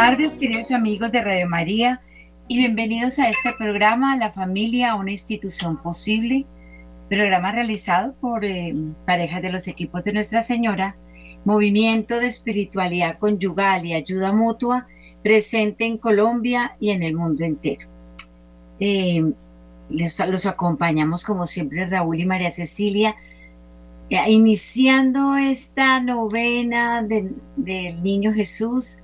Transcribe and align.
tardes, 0.00 0.36
queridos 0.36 0.70
amigos 0.70 1.10
de 1.10 1.22
Radio 1.22 1.48
María, 1.48 2.00
y 2.46 2.56
bienvenidos 2.56 3.18
a 3.18 3.28
este 3.28 3.52
programa 3.58 4.16
La 4.16 4.30
familia, 4.30 4.94
una 4.94 5.10
institución 5.10 5.76
posible, 5.82 6.46
programa 7.08 7.50
realizado 7.50 8.14
por 8.20 8.44
eh, 8.44 8.76
parejas 9.04 9.42
de 9.42 9.50
los 9.50 9.66
equipos 9.66 10.04
de 10.04 10.12
Nuestra 10.12 10.40
Señora 10.40 10.94
movimiento 11.44 12.20
de 12.20 12.28
espiritualidad 12.28 13.18
conyugal 13.18 13.86
y 13.86 13.94
ayuda 13.94 14.32
mutua 14.32 14.86
presente 15.20 15.84
en 15.84 15.98
Colombia 15.98 16.76
y 16.78 16.90
en 16.90 17.02
el 17.02 17.16
mundo 17.16 17.42
entero. 17.42 17.88
Eh, 18.78 19.32
los 19.90 20.46
acompañamos 20.46 21.24
como 21.24 21.44
siempre 21.44 21.86
Raúl 21.86 22.20
y 22.20 22.24
María 22.24 22.50
Cecilia, 22.50 23.16
eh, 24.10 24.30
iniciando 24.30 25.36
esta 25.36 25.98
novena 25.98 27.02
del 27.02 28.02
Niño 28.04 28.32
Jesús 28.32 29.00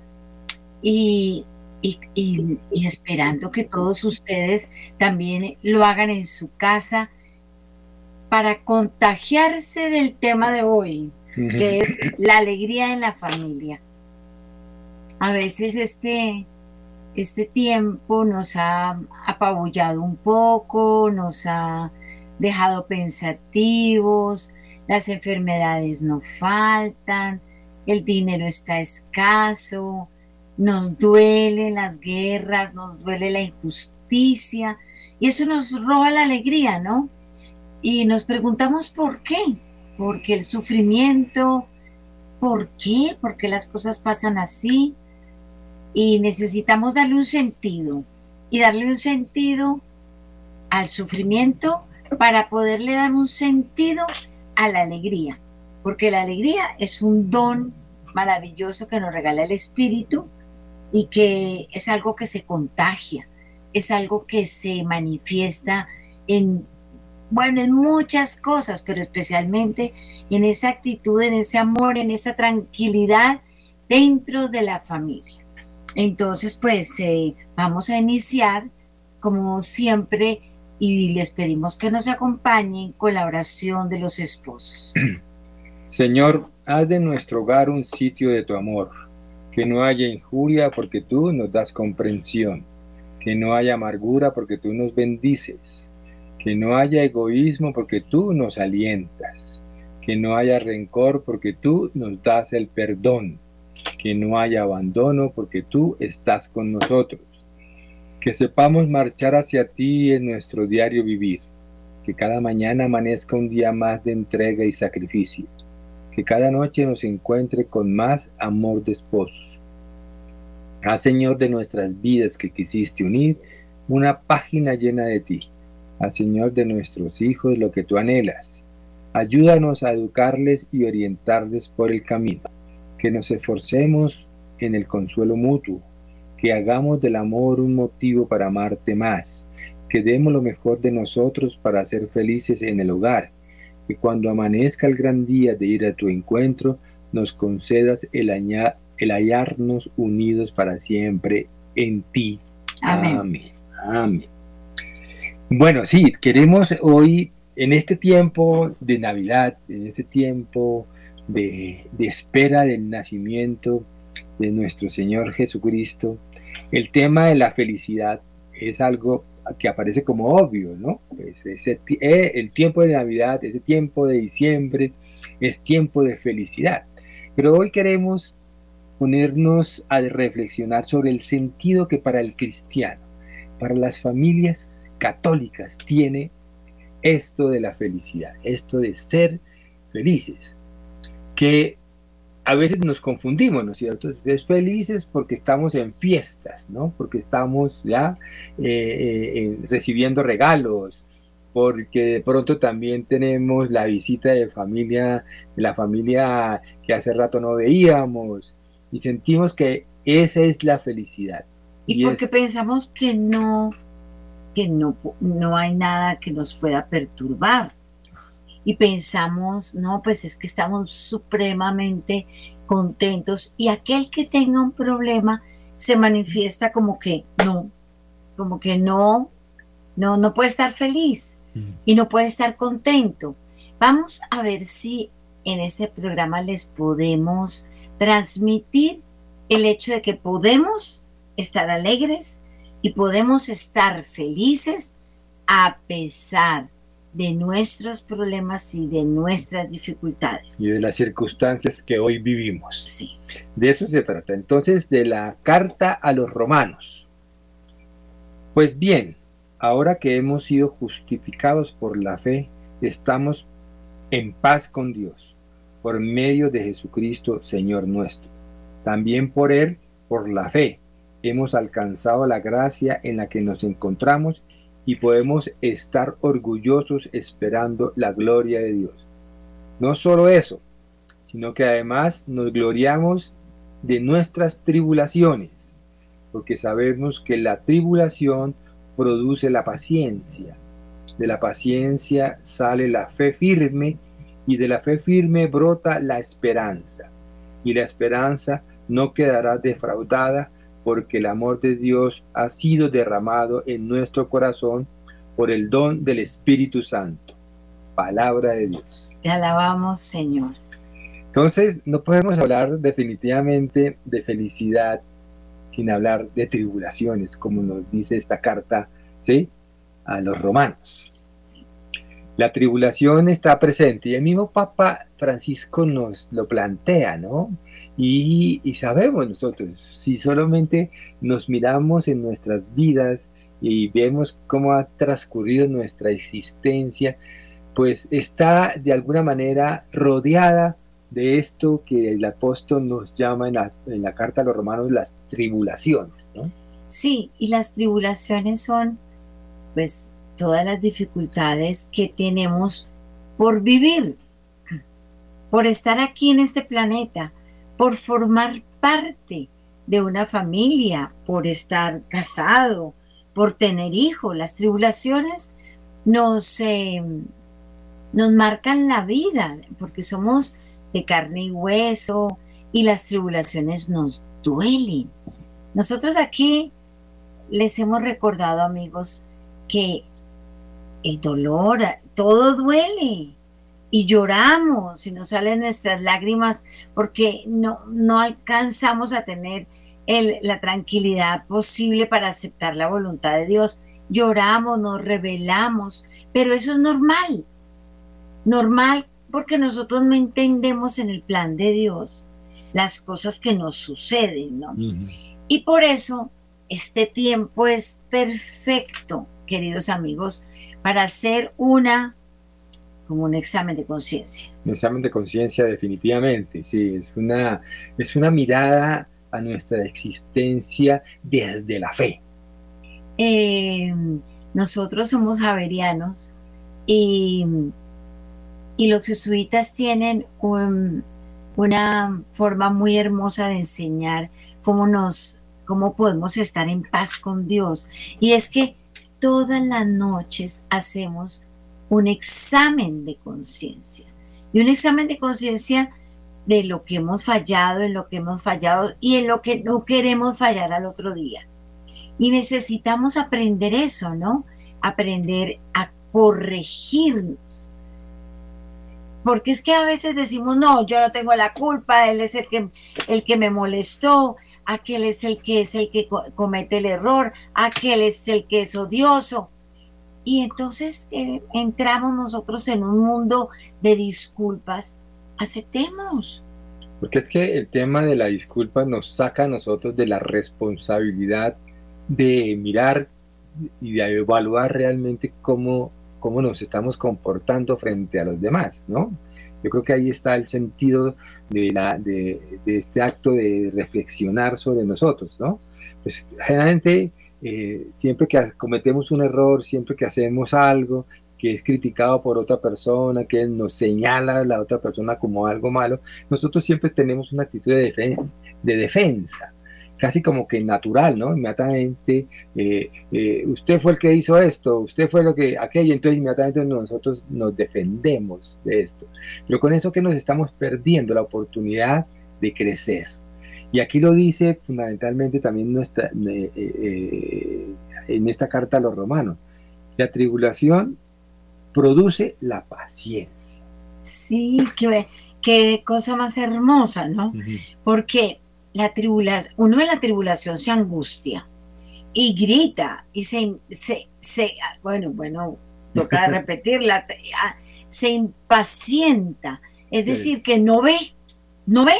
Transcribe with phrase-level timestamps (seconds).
[0.84, 1.44] y,
[1.82, 7.10] y esperando que todos ustedes también lo hagan en su casa
[8.28, 13.80] para contagiarse del tema de hoy, que es la alegría en la familia.
[15.20, 16.44] A veces este,
[17.14, 21.92] este tiempo nos ha apabullado un poco, nos ha
[22.40, 24.52] dejado pensativos,
[24.88, 27.40] las enfermedades no faltan,
[27.86, 30.08] el dinero está escaso,
[30.56, 34.78] nos duelen las guerras, nos duele la injusticia
[35.18, 37.08] y eso nos roba la alegría, ¿no?
[37.82, 39.56] Y nos preguntamos por qué
[39.96, 41.66] porque el sufrimiento,
[42.40, 43.16] ¿por qué?
[43.20, 44.94] Porque las cosas pasan así
[45.92, 48.04] y necesitamos darle un sentido
[48.50, 49.80] y darle un sentido
[50.70, 51.84] al sufrimiento
[52.18, 54.06] para poderle dar un sentido
[54.56, 55.38] a la alegría,
[55.82, 57.72] porque la alegría es un don
[58.14, 60.26] maravilloso que nos regala el Espíritu
[60.92, 63.28] y que es algo que se contagia,
[63.72, 65.88] es algo que se manifiesta
[66.26, 66.66] en
[67.30, 69.92] bueno, en muchas cosas, pero especialmente
[70.30, 73.40] en esa actitud, en ese amor, en esa tranquilidad
[73.88, 75.44] dentro de la familia.
[75.96, 78.68] Entonces, pues eh, vamos a iniciar,
[79.20, 80.42] como siempre,
[80.78, 84.92] y les pedimos que nos acompañen con la oración de los esposos.
[85.86, 88.90] Señor, haz de nuestro hogar un sitio de tu amor,
[89.54, 92.64] que no haya injuria porque tú nos das comprensión,
[93.20, 95.88] que no haya amargura porque tú nos bendices
[96.44, 99.62] que no haya egoísmo porque tú nos alientas,
[100.02, 103.38] que no haya rencor porque tú nos das el perdón,
[103.98, 107.22] que no haya abandono porque tú estás con nosotros,
[108.20, 111.40] que sepamos marchar hacia ti en nuestro diario vivir,
[112.04, 115.46] que cada mañana amanezca un día más de entrega y sacrificio,
[116.14, 119.60] que cada noche nos encuentre con más amor de esposos.
[120.82, 123.38] Haz Señor de nuestras vidas que quisiste unir
[123.88, 125.48] una página llena de ti
[125.98, 128.62] al Señor de nuestros hijos lo que tú anhelas.
[129.12, 132.42] Ayúdanos a educarles y orientarles por el camino.
[132.98, 134.26] Que nos esforcemos
[134.58, 135.80] en el consuelo mutuo.
[136.36, 139.46] Que hagamos del amor un motivo para amarte más.
[139.88, 143.30] Que demos lo mejor de nosotros para ser felices en el hogar.
[143.88, 146.78] Que cuando amanezca el gran día de ir a tu encuentro,
[147.12, 152.40] nos concedas el, el hallarnos unidos para siempre en ti.
[152.82, 153.52] Amén.
[153.84, 154.26] Amén.
[155.50, 160.86] Bueno, sí, queremos hoy, en este tiempo de Navidad, en este tiempo
[161.28, 163.84] de, espera del nacimiento
[164.38, 166.18] de nuestro Señor Jesucristo,
[166.72, 168.20] el tema de la felicidad
[168.52, 169.24] es algo
[169.58, 171.00] que aparece como obvio, ¿no?
[171.08, 171.78] Pues eh,
[172.34, 174.92] el tiempo de Navidad, ese tiempo de diciembre,
[175.40, 176.84] es tiempo de felicidad.
[177.36, 178.34] Pero hoy queremos
[178.98, 183.02] ponernos a reflexionar sobre el sentido que para el cristiano,
[183.58, 186.30] para las familias católicas tiene
[187.02, 189.40] esto de la felicidad, esto de ser
[189.92, 190.56] felices,
[191.34, 191.76] que
[192.44, 194.10] a veces nos confundimos, ¿no es cierto?
[194.24, 196.92] Es felices porque estamos en fiestas, ¿no?
[196.96, 198.18] Porque estamos ya
[198.58, 201.06] eh, eh, eh, recibiendo regalos,
[201.54, 205.24] porque de pronto también tenemos la visita de familia,
[205.56, 208.54] de la familia que hace rato no veíamos,
[208.92, 211.46] y sentimos que esa es la felicidad.
[211.86, 213.70] Y, porque pensamos que no
[214.54, 217.72] que no, no hay nada que nos pueda perturbar.
[218.64, 222.26] Y pensamos, no, pues es que estamos supremamente
[222.66, 225.42] contentos y aquel que tenga un problema
[225.76, 227.70] se manifiesta como que no,
[228.36, 229.30] como que no,
[229.96, 231.36] no, no puede estar feliz
[231.84, 233.36] y no puede estar contento.
[233.78, 235.10] Vamos a ver si
[235.44, 237.68] en este programa les podemos
[237.98, 239.02] transmitir
[239.50, 241.04] el hecho de que podemos
[241.36, 242.40] estar alegres,
[242.84, 244.94] y podemos estar felices
[245.46, 246.68] a pesar
[247.14, 250.60] de nuestros problemas y de nuestras dificultades.
[250.60, 252.82] Y de las circunstancias que hoy vivimos.
[252.86, 253.12] Sí.
[253.54, 254.34] De eso se trata.
[254.34, 257.08] Entonces, de la carta a los romanos.
[258.52, 259.16] Pues bien,
[259.58, 263.46] ahora que hemos sido justificados por la fe, estamos
[264.10, 265.34] en paz con Dios,
[265.82, 268.30] por medio de Jesucristo, Señor nuestro.
[268.84, 270.80] También por Él, por la fe,
[271.22, 274.44] hemos alcanzado la gracia en la que nos encontramos
[274.86, 279.06] y podemos estar orgullosos esperando la gloria de Dios.
[279.80, 280.60] No solo eso,
[281.26, 283.34] sino que además nos gloriamos
[283.82, 285.50] de nuestras tribulaciones,
[286.32, 288.54] porque sabemos que la tribulación
[288.96, 290.56] produce la paciencia.
[291.18, 293.98] De la paciencia sale la fe firme
[294.46, 297.10] y de la fe firme brota la esperanza.
[297.62, 300.50] Y la esperanza no quedará defraudada
[300.84, 304.86] porque el amor de Dios ha sido derramado en nuestro corazón
[305.34, 307.34] por el don del Espíritu Santo.
[307.94, 309.10] Palabra de Dios.
[309.22, 310.52] Te alabamos, Señor.
[311.26, 315.00] Entonces, no podemos hablar definitivamente de felicidad
[315.68, 319.48] sin hablar de tribulaciones, como nos dice esta carta, ¿sí?
[320.04, 321.10] A los romanos.
[322.36, 327.50] La tribulación está presente y el mismo Papa Francisco nos lo plantea, ¿no?
[327.96, 333.30] Y, sabemos nosotros, si solamente nos miramos en nuestras vidas
[333.60, 337.16] y vemos cómo ha transcurrido nuestra existencia,
[337.74, 340.76] pues está de alguna manera rodeada
[341.10, 344.90] de esto que el apóstol nos llama en la, en la carta a los romanos
[344.90, 346.32] las tribulaciones.
[346.88, 348.98] Sí, y las tribulaciones son
[349.74, 352.88] pues todas las dificultades que tenemos
[353.36, 354.16] por vivir,
[355.50, 357.32] por estar aquí en este planeta,
[357.76, 359.48] por formar parte
[359.86, 362.94] de una familia, por estar casado,
[363.34, 364.36] por tener hijos.
[364.36, 365.54] Las tribulaciones
[366.04, 367.02] nos, eh,
[368.12, 370.56] nos marcan la vida porque somos
[370.92, 372.38] de carne y hueso
[372.72, 375.10] y las tribulaciones nos duelen.
[375.74, 376.72] Nosotros aquí
[377.50, 379.24] les hemos recordado, amigos,
[379.68, 380.04] que
[381.02, 381.82] el dolor,
[382.14, 383.34] todo duele
[383.94, 386.64] y lloramos y nos salen nuestras lágrimas
[386.96, 389.68] porque no, no alcanzamos a tener
[390.08, 393.84] el, la tranquilidad posible para aceptar la voluntad de Dios.
[394.08, 397.44] Lloramos, nos rebelamos, pero eso es normal.
[398.44, 402.26] Normal porque nosotros no entendemos en el plan de Dios
[402.72, 404.74] las cosas que nos suceden, ¿no?
[405.46, 406.32] Y por eso
[406.68, 410.44] este tiempo es perfecto, queridos amigos,
[410.82, 412.16] para hacer una
[413.06, 414.50] como un examen de conciencia.
[414.64, 417.60] Un examen de conciencia definitivamente, sí, es una,
[417.98, 422.20] es una mirada a nuestra existencia desde la fe.
[423.18, 423.94] Eh,
[424.54, 426.34] nosotros somos javerianos
[426.86, 427.46] y,
[428.76, 430.26] y los jesuitas tienen
[431.56, 434.30] una forma muy hermosa de enseñar
[434.62, 437.88] cómo nos cómo podemos estar en paz con Dios.
[438.20, 438.76] Y es que
[439.18, 441.43] todas las noches hacemos
[441.88, 444.06] un examen de conciencia.
[444.52, 445.90] Y un examen de conciencia
[446.46, 449.84] de lo que hemos fallado, en lo que hemos fallado y en lo que no
[449.84, 451.46] queremos fallar al otro día.
[452.18, 454.44] Y necesitamos aprender eso, ¿no?
[454.80, 457.72] Aprender a corregirnos.
[459.24, 462.46] Porque es que a veces decimos, no, yo no tengo la culpa, él es el
[462.46, 462.68] que,
[463.08, 464.36] el que me molestó,
[464.66, 468.76] aquel es el que es el que comete el error, aquel es el que es
[468.76, 469.48] odioso.
[470.24, 473.50] Y entonces eh, entramos nosotros en un mundo
[473.82, 475.02] de disculpas.
[475.38, 476.42] Aceptemos.
[477.00, 481.56] Porque es que el tema de la disculpa nos saca a nosotros de la responsabilidad
[482.08, 483.08] de mirar
[483.80, 489.12] y de evaluar realmente cómo, cómo nos estamos comportando frente a los demás, ¿no?
[489.62, 491.16] Yo creo que ahí está el sentido
[491.48, 495.58] de, la, de, este acto de reflexionar sobre nosotros, ¿no?
[496.02, 497.12] Pues generalmente
[497.44, 501.06] eh, siempre que cometemos un error, siempre que hacemos algo
[501.38, 505.70] que es criticado por otra persona, que nos señala a la otra persona como algo
[505.70, 508.16] malo, nosotros siempre tenemos una actitud de,
[508.62, 509.52] de defensa
[509.98, 511.36] casi como que natural, ¿no?
[511.36, 516.18] Inmediatamente, eh, eh, usted fue el que hizo esto, usted fue lo que, aquello, entonces
[516.18, 519.06] inmediatamente nosotros nos defendemos de esto.
[519.46, 522.06] Pero con eso que nos estamos perdiendo la oportunidad
[522.40, 523.06] de crecer.
[523.74, 527.74] Y aquí lo dice fundamentalmente también nuestra, eh,
[528.06, 529.36] en esta carta a los romanos.
[529.96, 530.96] La tribulación
[531.72, 533.58] produce la paciencia.
[534.02, 535.08] Sí, qué,
[535.42, 537.32] qué cosa más hermosa, ¿no?
[537.82, 538.38] Porque
[538.72, 541.48] la tribulación, uno en la tribulación se angustia
[542.12, 544.52] y grita y se, se,
[544.84, 545.58] bueno, bueno,
[545.92, 547.08] toca repetirla,
[547.42, 547.56] ah,
[547.88, 550.96] se impacienta, es decir, que no ve,
[551.66, 551.94] no ve,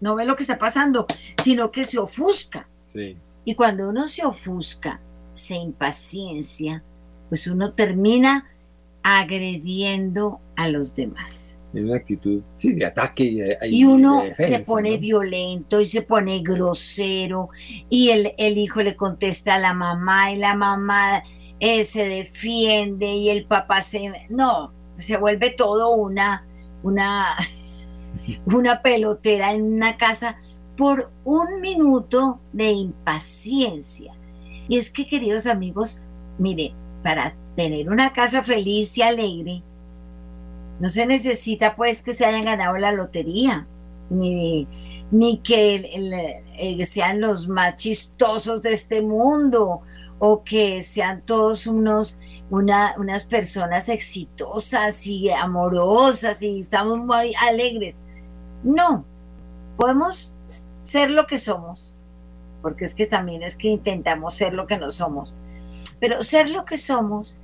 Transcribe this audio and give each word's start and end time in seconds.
no 0.00 0.14
ve 0.14 0.24
lo 0.24 0.36
que 0.36 0.42
está 0.42 0.58
pasando, 0.58 1.06
sino 1.42 1.70
que 1.70 1.84
se 1.84 1.98
ofusca. 1.98 2.68
Y 3.44 3.54
cuando 3.54 3.88
uno 3.88 4.06
se 4.06 4.24
ofusca, 4.24 5.00
se 5.34 5.54
impaciencia, 5.56 6.82
pues 7.28 7.46
uno 7.46 7.72
termina 7.74 8.48
agrediendo 9.02 10.40
a 10.56 10.68
los 10.68 10.94
demás. 10.94 11.58
En 11.74 11.84
una 11.84 11.96
actitud 11.96 12.42
de 12.62 12.84
ataque. 12.84 13.56
Y, 13.70 13.84
uno 13.84 14.24
se 14.38 14.60
pone 14.60 14.96
violento 14.96 15.80
y 15.80 15.86
se 15.86 16.02
pone 16.02 16.40
grosero 16.40 17.50
y 17.88 18.10
el, 18.10 18.58
hijo 18.58 18.82
le 18.82 18.96
contesta 18.96 19.54
a 19.54 19.58
la 19.58 19.74
mamá 19.74 20.32
y 20.32 20.36
la 20.36 20.54
mamá 20.54 21.22
eh, 21.60 21.84
se 21.84 22.08
defiende 22.08 23.06
y 23.12 23.28
el 23.28 23.44
papá 23.44 23.80
se... 23.80 24.12
No, 24.28 24.72
se 24.96 25.16
vuelve 25.16 25.50
todo 25.50 25.90
una, 25.90 26.46
una, 26.82 27.36
una 28.46 28.82
pelotera 28.82 29.52
en 29.52 29.62
una 29.74 29.96
casa 29.96 30.38
por 30.76 31.10
un 31.24 31.60
minuto 31.60 32.40
de 32.52 32.70
impaciencia. 32.70 34.14
Y 34.68 34.78
es 34.78 34.90
que, 34.90 35.06
queridos 35.06 35.46
amigos, 35.46 36.02
mire, 36.38 36.74
para 37.02 37.34
tener 37.56 37.88
una 37.88 38.12
casa 38.12 38.42
feliz 38.42 38.96
y 38.98 39.02
alegre, 39.02 39.62
no 40.78 40.88
se 40.88 41.06
necesita 41.06 41.74
pues 41.74 42.02
que 42.02 42.12
se 42.12 42.24
hayan 42.24 42.42
ganado 42.42 42.76
la 42.76 42.92
lotería, 42.92 43.66
ni, 44.10 44.68
ni 45.10 45.38
que 45.38 46.40
eh, 46.56 46.84
sean 46.84 47.20
los 47.20 47.48
más 47.48 47.76
chistosos 47.76 48.62
de 48.62 48.72
este 48.72 49.02
mundo 49.02 49.82
o 50.18 50.42
que 50.44 50.82
sean 50.82 51.22
todos 51.24 51.66
unos, 51.66 52.20
una, 52.50 52.94
unas 52.98 53.24
personas 53.24 53.88
exitosas 53.88 55.06
y 55.06 55.30
amorosas 55.30 56.42
y 56.42 56.60
estamos 56.60 56.98
muy 56.98 57.34
alegres. 57.34 58.00
No, 58.62 59.04
podemos 59.76 60.36
ser 60.82 61.10
lo 61.10 61.26
que 61.26 61.38
somos, 61.38 61.96
porque 62.62 62.84
es 62.84 62.94
que 62.94 63.06
también 63.06 63.42
es 63.42 63.56
que 63.56 63.68
intentamos 63.68 64.34
ser 64.34 64.54
lo 64.54 64.66
que 64.66 64.78
no 64.78 64.90
somos, 64.90 65.38
pero 66.00 66.22
ser 66.22 66.50
lo 66.50 66.64
que 66.64 66.76
somos 66.76 67.40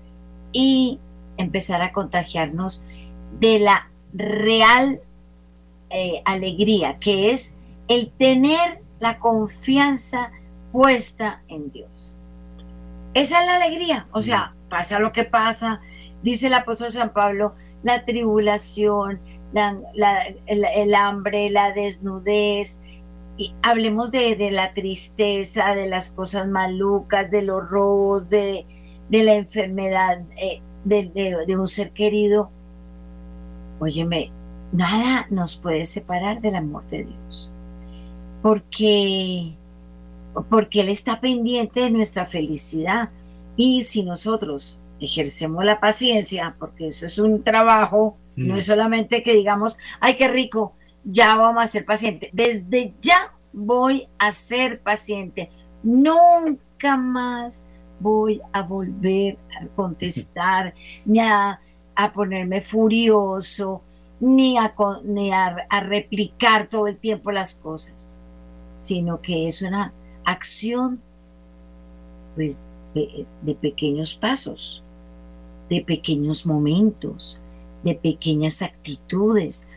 y 0.52 0.98
empezar 1.36 1.82
a 1.82 1.92
contagiarnos 1.92 2.84
de 3.38 3.58
la 3.58 3.90
real 4.12 5.00
eh, 5.90 6.22
alegría, 6.24 6.96
que 6.98 7.30
es 7.30 7.54
el 7.88 8.10
tener 8.12 8.82
la 9.00 9.18
confianza 9.18 10.32
puesta 10.72 11.42
en 11.48 11.70
Dios. 11.70 12.18
Esa 13.12 13.40
es 13.40 13.46
la 13.46 13.56
alegría, 13.56 14.06
o 14.12 14.20
sea, 14.20 14.54
pasa 14.68 14.98
lo 14.98 15.12
que 15.12 15.24
pasa, 15.24 15.80
dice 16.22 16.48
el 16.48 16.54
apóstol 16.54 16.90
San 16.90 17.12
Pablo, 17.12 17.54
la 17.82 18.04
tribulación, 18.04 19.20
el, 19.54 20.94
hambre, 20.94 21.50
la 21.50 21.72
desnudez, 21.72 22.80
y 23.36 23.54
hablemos 23.62 24.12
de, 24.12 24.50
la 24.50 24.74
tristeza, 24.74 25.74
de 25.74 25.88
las 25.88 26.12
cosas 26.12 26.46
malucas, 26.46 27.30
de 27.30 27.42
los 27.42 27.68
robos, 27.68 28.28
de, 28.28 28.66
la 29.10 29.34
enfermedad 29.34 30.22
eh, 30.36 30.60
de, 30.84 31.56
un 31.58 31.68
ser 31.68 31.92
querido, 31.92 32.50
óyeme, 33.80 34.32
nada 34.72 35.26
nos 35.30 35.56
puede 35.56 35.84
separar 35.84 36.40
del 36.40 36.56
amor 36.56 36.86
de 36.88 37.04
Dios. 37.04 37.52
Porque, 38.42 39.56
porque 40.50 40.80
Él 40.80 40.88
está 40.88 41.20
pendiente 41.20 41.80
de 41.80 41.90
nuestra 41.90 42.26
felicidad. 42.26 43.10
Y 43.56 43.82
si 43.82 44.02
nosotros 44.02 44.80
ejercemos 45.00 45.64
la 45.64 45.80
paciencia, 45.80 46.56
porque 46.58 46.88
eso 46.88 47.06
es 47.06 47.18
un 47.18 47.42
trabajo, 47.42 48.16
no 48.36 48.54
mm. 48.54 48.58
es 48.58 48.66
solamente 48.66 49.22
que 49.22 49.34
digamos, 49.34 49.78
ay, 50.00 50.16
qué 50.16 50.28
rico, 50.28 50.74
ya 51.04 51.36
vamos 51.36 51.62
a 51.64 51.66
ser 51.66 51.84
paciente. 51.84 52.30
Desde 52.32 52.94
ya 53.00 53.34
voy 53.52 54.08
a 54.18 54.32
ser 54.32 54.80
paciente. 54.80 55.50
Nunca 55.82 56.96
más 56.96 57.66
voy 58.00 58.40
a 58.52 58.62
volver 58.62 59.38
a 59.60 59.66
contestar, 59.68 60.74
ni 61.04 61.20
a, 61.20 61.60
ponerme 62.12 62.60
furioso, 62.60 63.82
ni, 64.20 64.58
a, 64.58 64.74
a, 65.68 65.80
replicar 65.80 66.66
todo 66.66 66.88
el 66.88 66.96
tiempo 66.98 67.30
las 67.30 67.54
cosas, 67.54 68.20
sino 68.80 69.20
que 69.20 69.46
es 69.46 69.62
una 69.62 69.92
acción 70.24 71.00
pues, 72.34 72.60
de, 72.94 73.26
de 73.42 73.54
pequeños 73.54 74.16
pasos, 74.16 74.82
de 75.68 75.84
pequeños 75.84 76.46
momentos, 76.46 77.40
de 77.84 77.94
pequeñas 77.94 78.62
actitudes. 78.62 79.68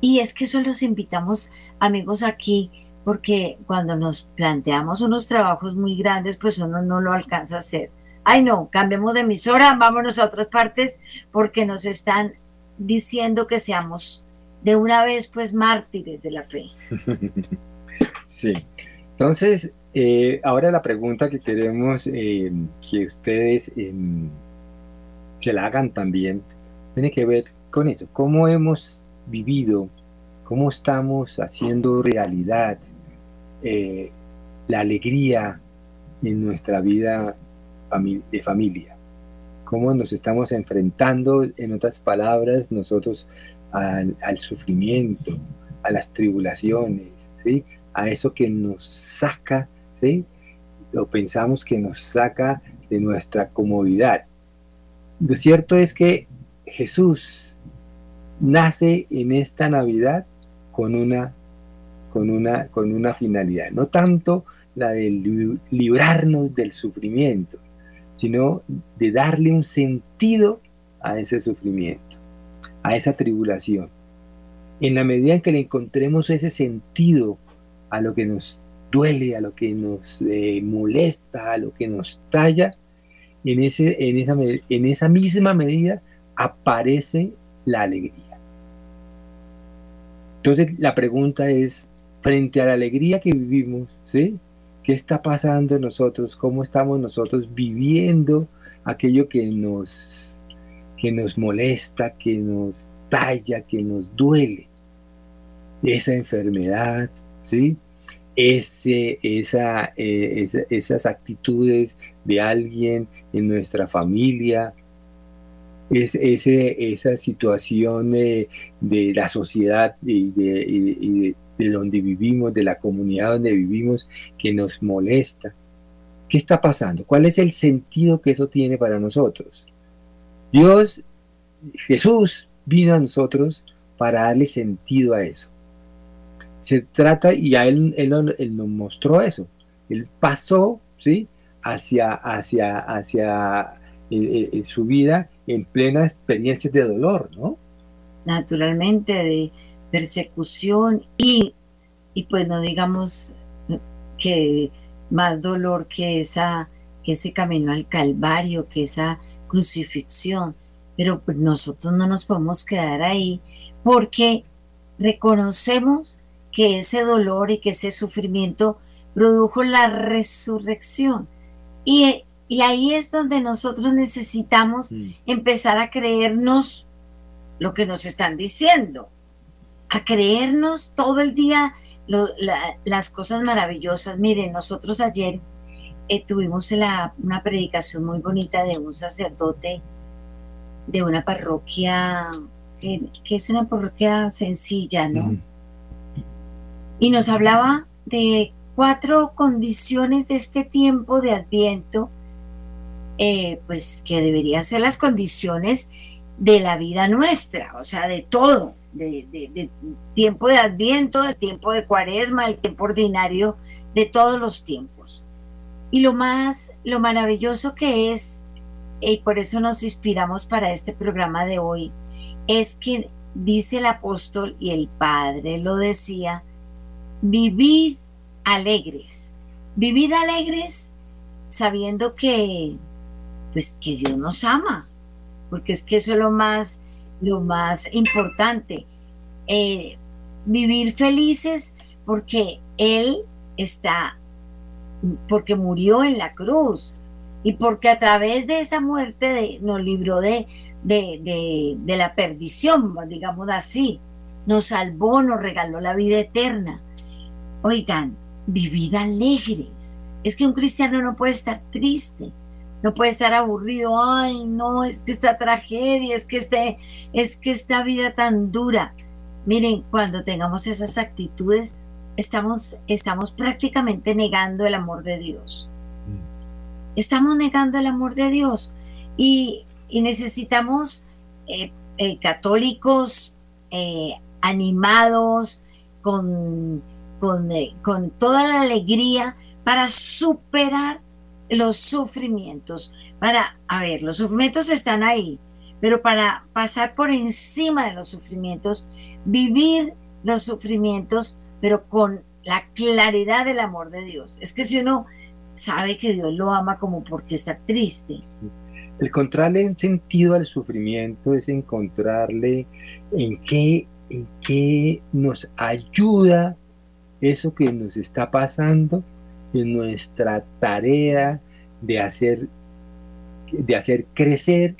Y 0.00 0.18
es 0.18 0.34
que 0.34 0.44
eso 0.44 0.60
los 0.60 0.82
invitamos, 0.82 1.50
amigos, 1.78 2.22
aquí 2.22 2.70
porque 3.04 3.58
cuando 3.66 3.96
nos 3.96 4.22
planteamos 4.36 5.00
unos 5.00 5.26
trabajos 5.28 5.74
muy 5.74 5.96
grandes, 5.96 6.36
pues 6.36 6.58
uno 6.58 6.82
no 6.82 7.00
lo 7.00 7.12
alcanza 7.12 7.56
a 7.56 7.58
hacer. 7.58 7.90
Ay, 8.24 8.44
no, 8.44 8.68
cambiemos 8.70 9.14
de 9.14 9.20
emisora, 9.20 9.74
vámonos 9.78 10.18
a 10.18 10.26
otras 10.26 10.46
partes, 10.46 10.98
porque 11.32 11.66
nos 11.66 11.84
están 11.84 12.34
diciendo 12.78 13.46
que 13.46 13.58
seamos 13.58 14.24
de 14.62 14.76
una 14.76 15.04
vez, 15.04 15.26
pues, 15.26 15.52
mártires 15.54 16.22
de 16.22 16.30
la 16.30 16.42
fe. 16.44 16.66
Sí. 18.26 18.54
Entonces, 19.10 19.72
eh, 19.92 20.40
ahora 20.42 20.70
la 20.70 20.80
pregunta 20.80 21.28
que 21.28 21.38
queremos 21.38 22.06
eh, 22.06 22.50
que 22.90 23.06
ustedes 23.06 23.70
em, 23.76 24.30
se 25.36 25.52
la 25.52 25.66
hagan 25.66 25.90
también 25.90 26.42
tiene 26.94 27.10
que 27.10 27.24
ver 27.24 27.44
con 27.70 27.88
eso. 27.88 28.06
¿Cómo 28.12 28.48
hemos 28.48 29.02
vivido? 29.26 29.88
¿Cómo 30.44 30.68
estamos 30.68 31.38
haciendo 31.38 32.02
realidad 32.02 32.78
eh, 33.62 34.10
la 34.68 34.80
alegría 34.80 35.60
en 36.22 36.44
nuestra 36.44 36.80
vida 36.80 37.36
de 38.30 38.42
familia. 38.42 38.96
Cómo 39.64 39.92
nos 39.94 40.12
estamos 40.12 40.52
enfrentando, 40.52 41.44
en 41.44 41.72
otras 41.72 42.00
palabras, 42.00 42.72
nosotros 42.72 43.26
al, 43.70 44.38
sufrimiento, 44.38 45.38
a 45.82 45.90
las 45.90 46.12
tribulaciones, 46.12 47.08
¿sí? 47.36 47.64
a 47.92 48.08
eso 48.08 48.32
que 48.32 48.48
nos 48.48 48.84
saca, 48.84 49.68
¿sí? 49.92 50.24
o 50.94 51.06
pensamos 51.06 51.64
que 51.64 51.78
nos 51.78 52.00
saca 52.00 52.62
de 52.88 53.00
nuestra 53.00 53.48
comodidad. 53.48 54.24
Lo 55.20 55.34
cierto 55.36 55.76
es 55.76 55.94
que 55.94 56.26
Jesús 56.72 57.54
nace 58.40 59.06
en 59.10 59.32
esta 59.32 59.68
Navidad 59.68 60.26
con 60.72 60.94
una 60.94 61.34
con 62.12 62.28
una, 62.28 62.68
con 62.68 62.92
una 62.92 63.14
finalidad, 63.14 63.70
no 63.70 63.86
tanto 63.86 64.44
la 64.74 64.90
de 64.90 65.58
librarnos 65.70 66.54
del 66.54 66.72
sufrimiento, 66.72 67.58
sino 68.14 68.62
de 68.98 69.12
darle 69.12 69.50
un 69.50 69.64
sentido 69.64 70.60
a 71.00 71.18
ese 71.18 71.40
sufrimiento, 71.40 72.16
a 72.82 72.96
esa 72.96 73.14
tribulación. 73.14 73.88
En 74.80 74.94
la 74.94 75.04
medida 75.04 75.34
en 75.34 75.40
que 75.40 75.52
le 75.52 75.60
encontremos 75.60 76.28
ese 76.28 76.50
sentido 76.50 77.38
a 77.88 78.00
lo 78.00 78.14
que 78.14 78.26
nos 78.26 78.60
duele, 78.90 79.36
a 79.36 79.40
lo 79.40 79.54
que 79.54 79.72
nos 79.72 80.20
eh, 80.22 80.60
molesta, 80.62 81.52
a 81.52 81.56
lo 81.56 81.72
que 81.72 81.88
nos 81.88 82.20
talla, 82.30 82.76
en, 83.44 83.62
ese, 83.62 83.96
en, 83.98 84.18
esa, 84.18 84.36
en 84.68 84.86
esa 84.86 85.08
misma 85.08 85.54
medida 85.54 86.02
aparece 86.36 87.32
la 87.64 87.82
alegría. 87.82 88.38
Entonces 90.38 90.78
la 90.78 90.94
pregunta 90.94 91.48
es, 91.50 91.88
frente 92.20 92.60
a 92.60 92.66
la 92.66 92.72
alegría 92.72 93.20
que 93.20 93.32
vivimos, 93.32 93.88
¿sí? 94.04 94.38
¿Qué 94.82 94.92
está 94.92 95.22
pasando 95.22 95.76
en 95.76 95.82
nosotros? 95.82 96.34
¿Cómo 96.34 96.62
estamos 96.62 96.98
nosotros 96.98 97.52
viviendo 97.54 98.48
aquello 98.84 99.28
que 99.28 99.46
nos, 99.46 100.38
que 100.96 101.12
nos 101.12 101.36
molesta, 101.38 102.14
que 102.14 102.36
nos 102.36 102.88
talla, 103.08 103.60
que 103.62 103.82
nos 103.82 104.14
duele? 104.16 104.68
Esa 105.82 106.14
enfermedad, 106.14 107.10
¿sí? 107.44 107.76
Ese, 108.34 109.18
esa, 109.22 109.92
eh, 109.96 110.48
esas 110.70 111.06
actitudes 111.06 111.96
de 112.24 112.40
alguien 112.40 113.06
en 113.32 113.48
nuestra 113.48 113.86
familia, 113.86 114.72
es, 115.90 116.14
ese, 116.14 116.92
esa 116.92 117.16
situación 117.16 118.12
de, 118.12 118.48
la 118.80 119.28
sociedad 119.28 119.96
y 120.02 120.30
de, 120.30 121.34
de 121.58 121.70
donde 121.70 122.00
vivimos, 122.00 122.52
de 122.54 122.62
la 122.62 122.78
comunidad 122.78 123.32
donde 123.32 123.52
vivimos, 123.52 124.08
que 124.38 124.52
nos 124.52 124.82
molesta. 124.82 125.54
¿Qué 126.28 126.38
está 126.38 126.60
pasando? 126.60 127.04
¿Cuál 127.04 127.26
es 127.26 127.38
el 127.38 127.52
sentido 127.52 128.20
que 128.20 128.30
eso 128.30 128.48
tiene 128.48 128.78
para 128.78 128.98
nosotros? 128.98 129.66
Dios, 130.50 131.02
Jesús 131.86 132.48
vino 132.64 132.94
a 132.94 133.00
nosotros 133.00 133.62
para 133.98 134.22
darle 134.22 134.46
sentido 134.46 135.14
a 135.14 135.22
eso. 135.22 135.48
Se 136.60 136.82
trata, 136.82 137.34
y 137.34 137.54
a 137.54 137.66
él, 137.66 137.94
él, 137.96 138.56
nos 138.56 138.68
mostró 138.68 139.20
eso. 139.20 139.46
Él 139.88 140.08
pasó, 140.20 140.80
¿sí? 140.96 141.28
Hacia, 141.62 142.14
hacia, 142.14 142.78
hacia 142.78 143.74
eh, 144.10 144.50
eh, 144.52 144.64
su 144.64 144.84
vida 144.84 145.28
en 145.46 145.64
plena 145.64 146.04
experiencia 146.04 146.70
de 146.70 146.84
dolor, 146.84 147.30
¿no? 147.36 147.56
Naturalmente, 148.24 149.12
de 149.12 149.52
persecución 149.90 151.04
y, 151.18 151.54
y 152.14 152.24
pues 152.24 152.46
no 152.48 152.60
digamos 152.60 153.34
que 154.18 154.70
más 155.10 155.42
dolor 155.42 155.86
que, 155.88 156.20
esa, 156.20 156.68
que 157.02 157.12
ese 157.12 157.32
camino 157.32 157.72
al 157.72 157.88
Calvario, 157.88 158.68
que 158.68 158.84
esa 158.84 159.18
crucifixión. 159.48 160.54
Pero 160.96 161.20
pues 161.20 161.36
nosotros 161.36 161.92
no 161.92 162.06
nos 162.06 162.24
podemos 162.24 162.64
quedar 162.64 163.02
ahí 163.02 163.40
porque 163.82 164.44
reconocemos 164.98 166.20
que 166.52 166.78
ese 166.78 167.02
dolor 167.02 167.50
y 167.50 167.58
que 167.58 167.70
ese 167.70 167.90
sufrimiento 167.90 168.78
produjo 169.14 169.62
la 169.62 169.88
resurrección. 169.88 171.28
Y, 171.84 172.24
y 172.52 172.60
ahí 172.60 172.92
es 172.92 173.10
donde 173.10 173.40
nosotros 173.40 173.94
necesitamos 173.94 174.92
mm. 174.92 175.12
empezar 175.24 175.78
a 175.78 175.88
creernos 175.88 176.86
lo 177.58 177.72
que 177.72 177.86
nos 177.86 178.04
están 178.04 178.36
diciendo, 178.36 179.08
a 179.88 180.04
creernos 180.04 180.92
todo 180.94 181.20
el 181.20 181.34
día 181.34 181.74
las 182.84 183.08
cosas 183.08 183.40
maravillosas. 183.42 184.18
Miren, 184.18 184.52
nosotros 184.52 185.00
ayer 185.00 185.40
eh, 186.10 186.22
tuvimos 186.26 186.70
una 186.72 187.42
predicación 187.42 188.04
muy 188.04 188.18
bonita 188.18 188.64
de 188.64 188.78
un 188.78 188.92
sacerdote 188.92 189.80
de 190.88 191.02
una 191.02 191.24
parroquia, 191.24 192.28
que 192.78 193.34
es 193.34 193.48
una 193.48 193.66
parroquia 193.66 194.28
sencilla, 194.28 195.08
¿no? 195.08 195.38
Y 196.98 197.08
nos 197.08 197.30
hablaba 197.30 197.86
de 198.04 198.52
cuatro 198.76 199.32
condiciones 199.34 200.28
de 200.28 200.34
este 200.34 200.64
tiempo 200.64 201.22
de 201.22 201.32
Adviento, 201.32 202.10
eh, 203.18 203.60
pues 203.66 204.02
que 204.06 204.20
deberían 204.20 204.62
ser 204.62 204.80
las 204.80 204.98
condiciones 204.98 205.90
de 206.38 206.60
la 206.60 206.76
vida 206.76 207.08
nuestra, 207.08 207.72
o 207.78 207.82
sea, 207.82 208.08
de 208.08 208.22
todo, 208.22 208.74
de, 208.92 209.70
tiempo 210.14 210.48
de 210.48 210.56
Adviento, 210.56 211.22
del 211.22 211.36
tiempo 211.36 211.72
de 211.72 211.86
Cuaresma, 211.86 212.46
el 212.46 212.58
tiempo 212.58 212.84
ordinario, 212.84 213.56
de 213.94 214.06
todos 214.06 214.40
los 214.40 214.64
tiempos. 214.64 215.26
Y 215.90 216.00
lo 216.00 216.14
más, 216.14 216.72
lo 216.84 217.00
maravilloso 217.00 217.74
que 217.74 218.12
es, 218.12 218.44
y 219.00 219.18
por 219.18 219.38
eso 219.38 219.60
nos 219.60 219.82
inspiramos 219.82 220.46
para 220.46 220.72
este 220.72 220.92
programa 220.92 221.44
de 221.44 221.58
hoy, 221.58 221.92
es 222.46 222.76
que 222.76 223.10
dice 223.34 223.78
el 223.78 223.86
apóstol 223.86 224.56
y 224.58 224.70
el 224.70 224.88
Padre 224.88 225.58
lo 225.58 225.76
decía, 225.76 226.42
vivid 227.20 227.98
alegres, 228.44 229.32
vivid 229.76 230.12
alegres 230.12 230.90
sabiendo 231.48 232.14
que, 232.14 232.76
pues, 233.52 233.76
que 233.80 233.96
Dios 233.96 234.16
nos 234.16 234.44
ama, 234.44 234.88
porque 235.50 235.72
es 235.72 235.82
que 235.82 235.96
eso 235.96 236.12
es 236.12 236.18
lo 236.18 236.30
más, 236.30 236.80
lo 237.20 237.40
más 237.40 237.92
importante. 237.92 238.86
Eh, 239.46 239.98
vivir 240.46 240.92
felices 240.92 241.76
porque 242.04 242.60
Él 242.78 243.24
está, 243.56 244.18
porque 245.28 245.56
murió 245.56 246.02
en 246.02 246.18
la 246.18 246.34
cruz 246.34 246.96
y 247.42 247.54
porque 247.54 247.88
a 247.88 247.98
través 247.98 248.46
de 248.46 248.60
esa 248.60 248.80
muerte 248.80 249.58
nos 249.62 249.80
libró 249.80 250.20
de, 250.20 250.46
de, 250.82 251.76
de, 251.78 251.96
la 251.96 252.14
perdición, 252.14 252.94
digamos 253.08 253.48
así, 253.50 254.00
nos 254.46 254.66
salvó, 254.66 255.22
nos 255.22 255.40
regaló 255.40 255.80
la 255.80 255.94
vida 255.94 256.18
eterna. 256.18 256.80
Oigan, 257.62 258.16
vivid 258.46 258.94
alegres. 258.94 259.98
Es 260.24 260.36
que 260.36 260.46
un 260.46 260.52
cristiano 260.52 261.02
no 261.02 261.16
puede 261.16 261.32
estar 261.32 261.62
triste 261.70 262.32
no 262.82 262.94
puede 262.94 263.10
estar 263.10 263.32
aburrido, 263.32 264.02
ay, 264.02 264.46
no, 264.46 264.84
es 264.84 265.02
que 265.02 265.12
esta 265.12 265.38
tragedia, 265.38 266.14
es 266.14 266.26
que, 266.26 266.36
este, 266.36 266.78
es 267.12 267.36
que 267.36 267.50
esta 267.50 267.82
vida 267.82 268.14
tan 268.14 268.50
dura. 268.50 268.94
Miren, 269.46 269.82
cuando 269.90 270.24
tengamos 270.24 270.66
esas 270.66 270.98
actitudes, 270.98 271.76
estamos, 272.16 272.78
estamos 272.86 273.32
prácticamente 273.32 274.14
negando 274.14 274.66
el 274.66 274.74
amor 274.74 275.02
de 275.04 275.18
Dios. 275.18 275.70
Mm. 276.08 276.96
Estamos 276.96 277.36
negando 277.36 277.78
el 277.78 277.86
amor 277.86 278.14
de 278.14 278.30
Dios 278.30 278.72
y, 279.16 279.66
necesitamos 279.92 281.04
eh, 281.46 281.70
eh, 281.98 282.18
católicos 282.18 283.36
eh, 283.70 284.14
animados, 284.40 285.64
con, 286.00 286.82
con, 287.20 287.50
con 287.82 288.10
toda 288.10 288.48
la 288.48 288.62
alegría 288.62 289.36
para 289.64 289.86
superar 289.86 291.01
los 291.52 291.76
sufrimientos. 291.76 292.94
Para, 293.18 293.58
a 293.68 293.82
ver, 293.82 294.02
los 294.02 294.16
sufrimientos 294.16 294.70
están 294.70 295.02
ahí, 295.02 295.38
pero 295.80 296.02
para 296.02 296.44
pasar 296.52 296.94
por 296.94 297.10
encima 297.10 297.86
de 297.86 297.94
los 297.94 298.08
sufrimientos, 298.08 298.88
vivir 299.24 299.94
los 300.24 300.42
sufrimientos, 300.42 301.38
pero 301.60 301.84
con 301.88 302.22
la 302.44 302.66
claridad 302.74 303.44
del 303.44 303.60
amor 303.60 303.90
de 303.90 304.04
Dios. 304.04 304.38
Es 304.40 304.52
que 304.52 304.64
si 304.64 304.78
uno 304.78 305.06
sabe 305.54 305.96
que 305.96 306.12
Dios 306.12 306.32
lo 306.32 306.52
ama 306.52 306.78
como 306.78 307.04
porque 307.04 307.34
está 307.34 307.58
triste. 307.66 308.20
El 308.98 309.06
encontrarle 309.06 309.66
un 309.66 309.78
sentido 309.78 310.34
al 310.34 310.46
sufrimiento 310.46 311.34
es 311.34 311.48
encontrarle 311.48 312.66
en 313.12 313.40
qué, 313.42 313.86
en 314.10 314.26
qué 314.40 315.02
nos 315.12 315.50
ayuda 315.56 316.56
eso 317.20 317.54
que 317.54 317.72
nos 317.72 317.96
está 317.96 318.30
pasando 318.30 319.04
en 319.54 319.72
nuestra 319.72 320.44
tarea 320.60 321.40
de 321.80 321.98
hacer, 321.98 322.48
de 323.52 323.76
hacer 323.76 324.06
crecer 324.14 324.76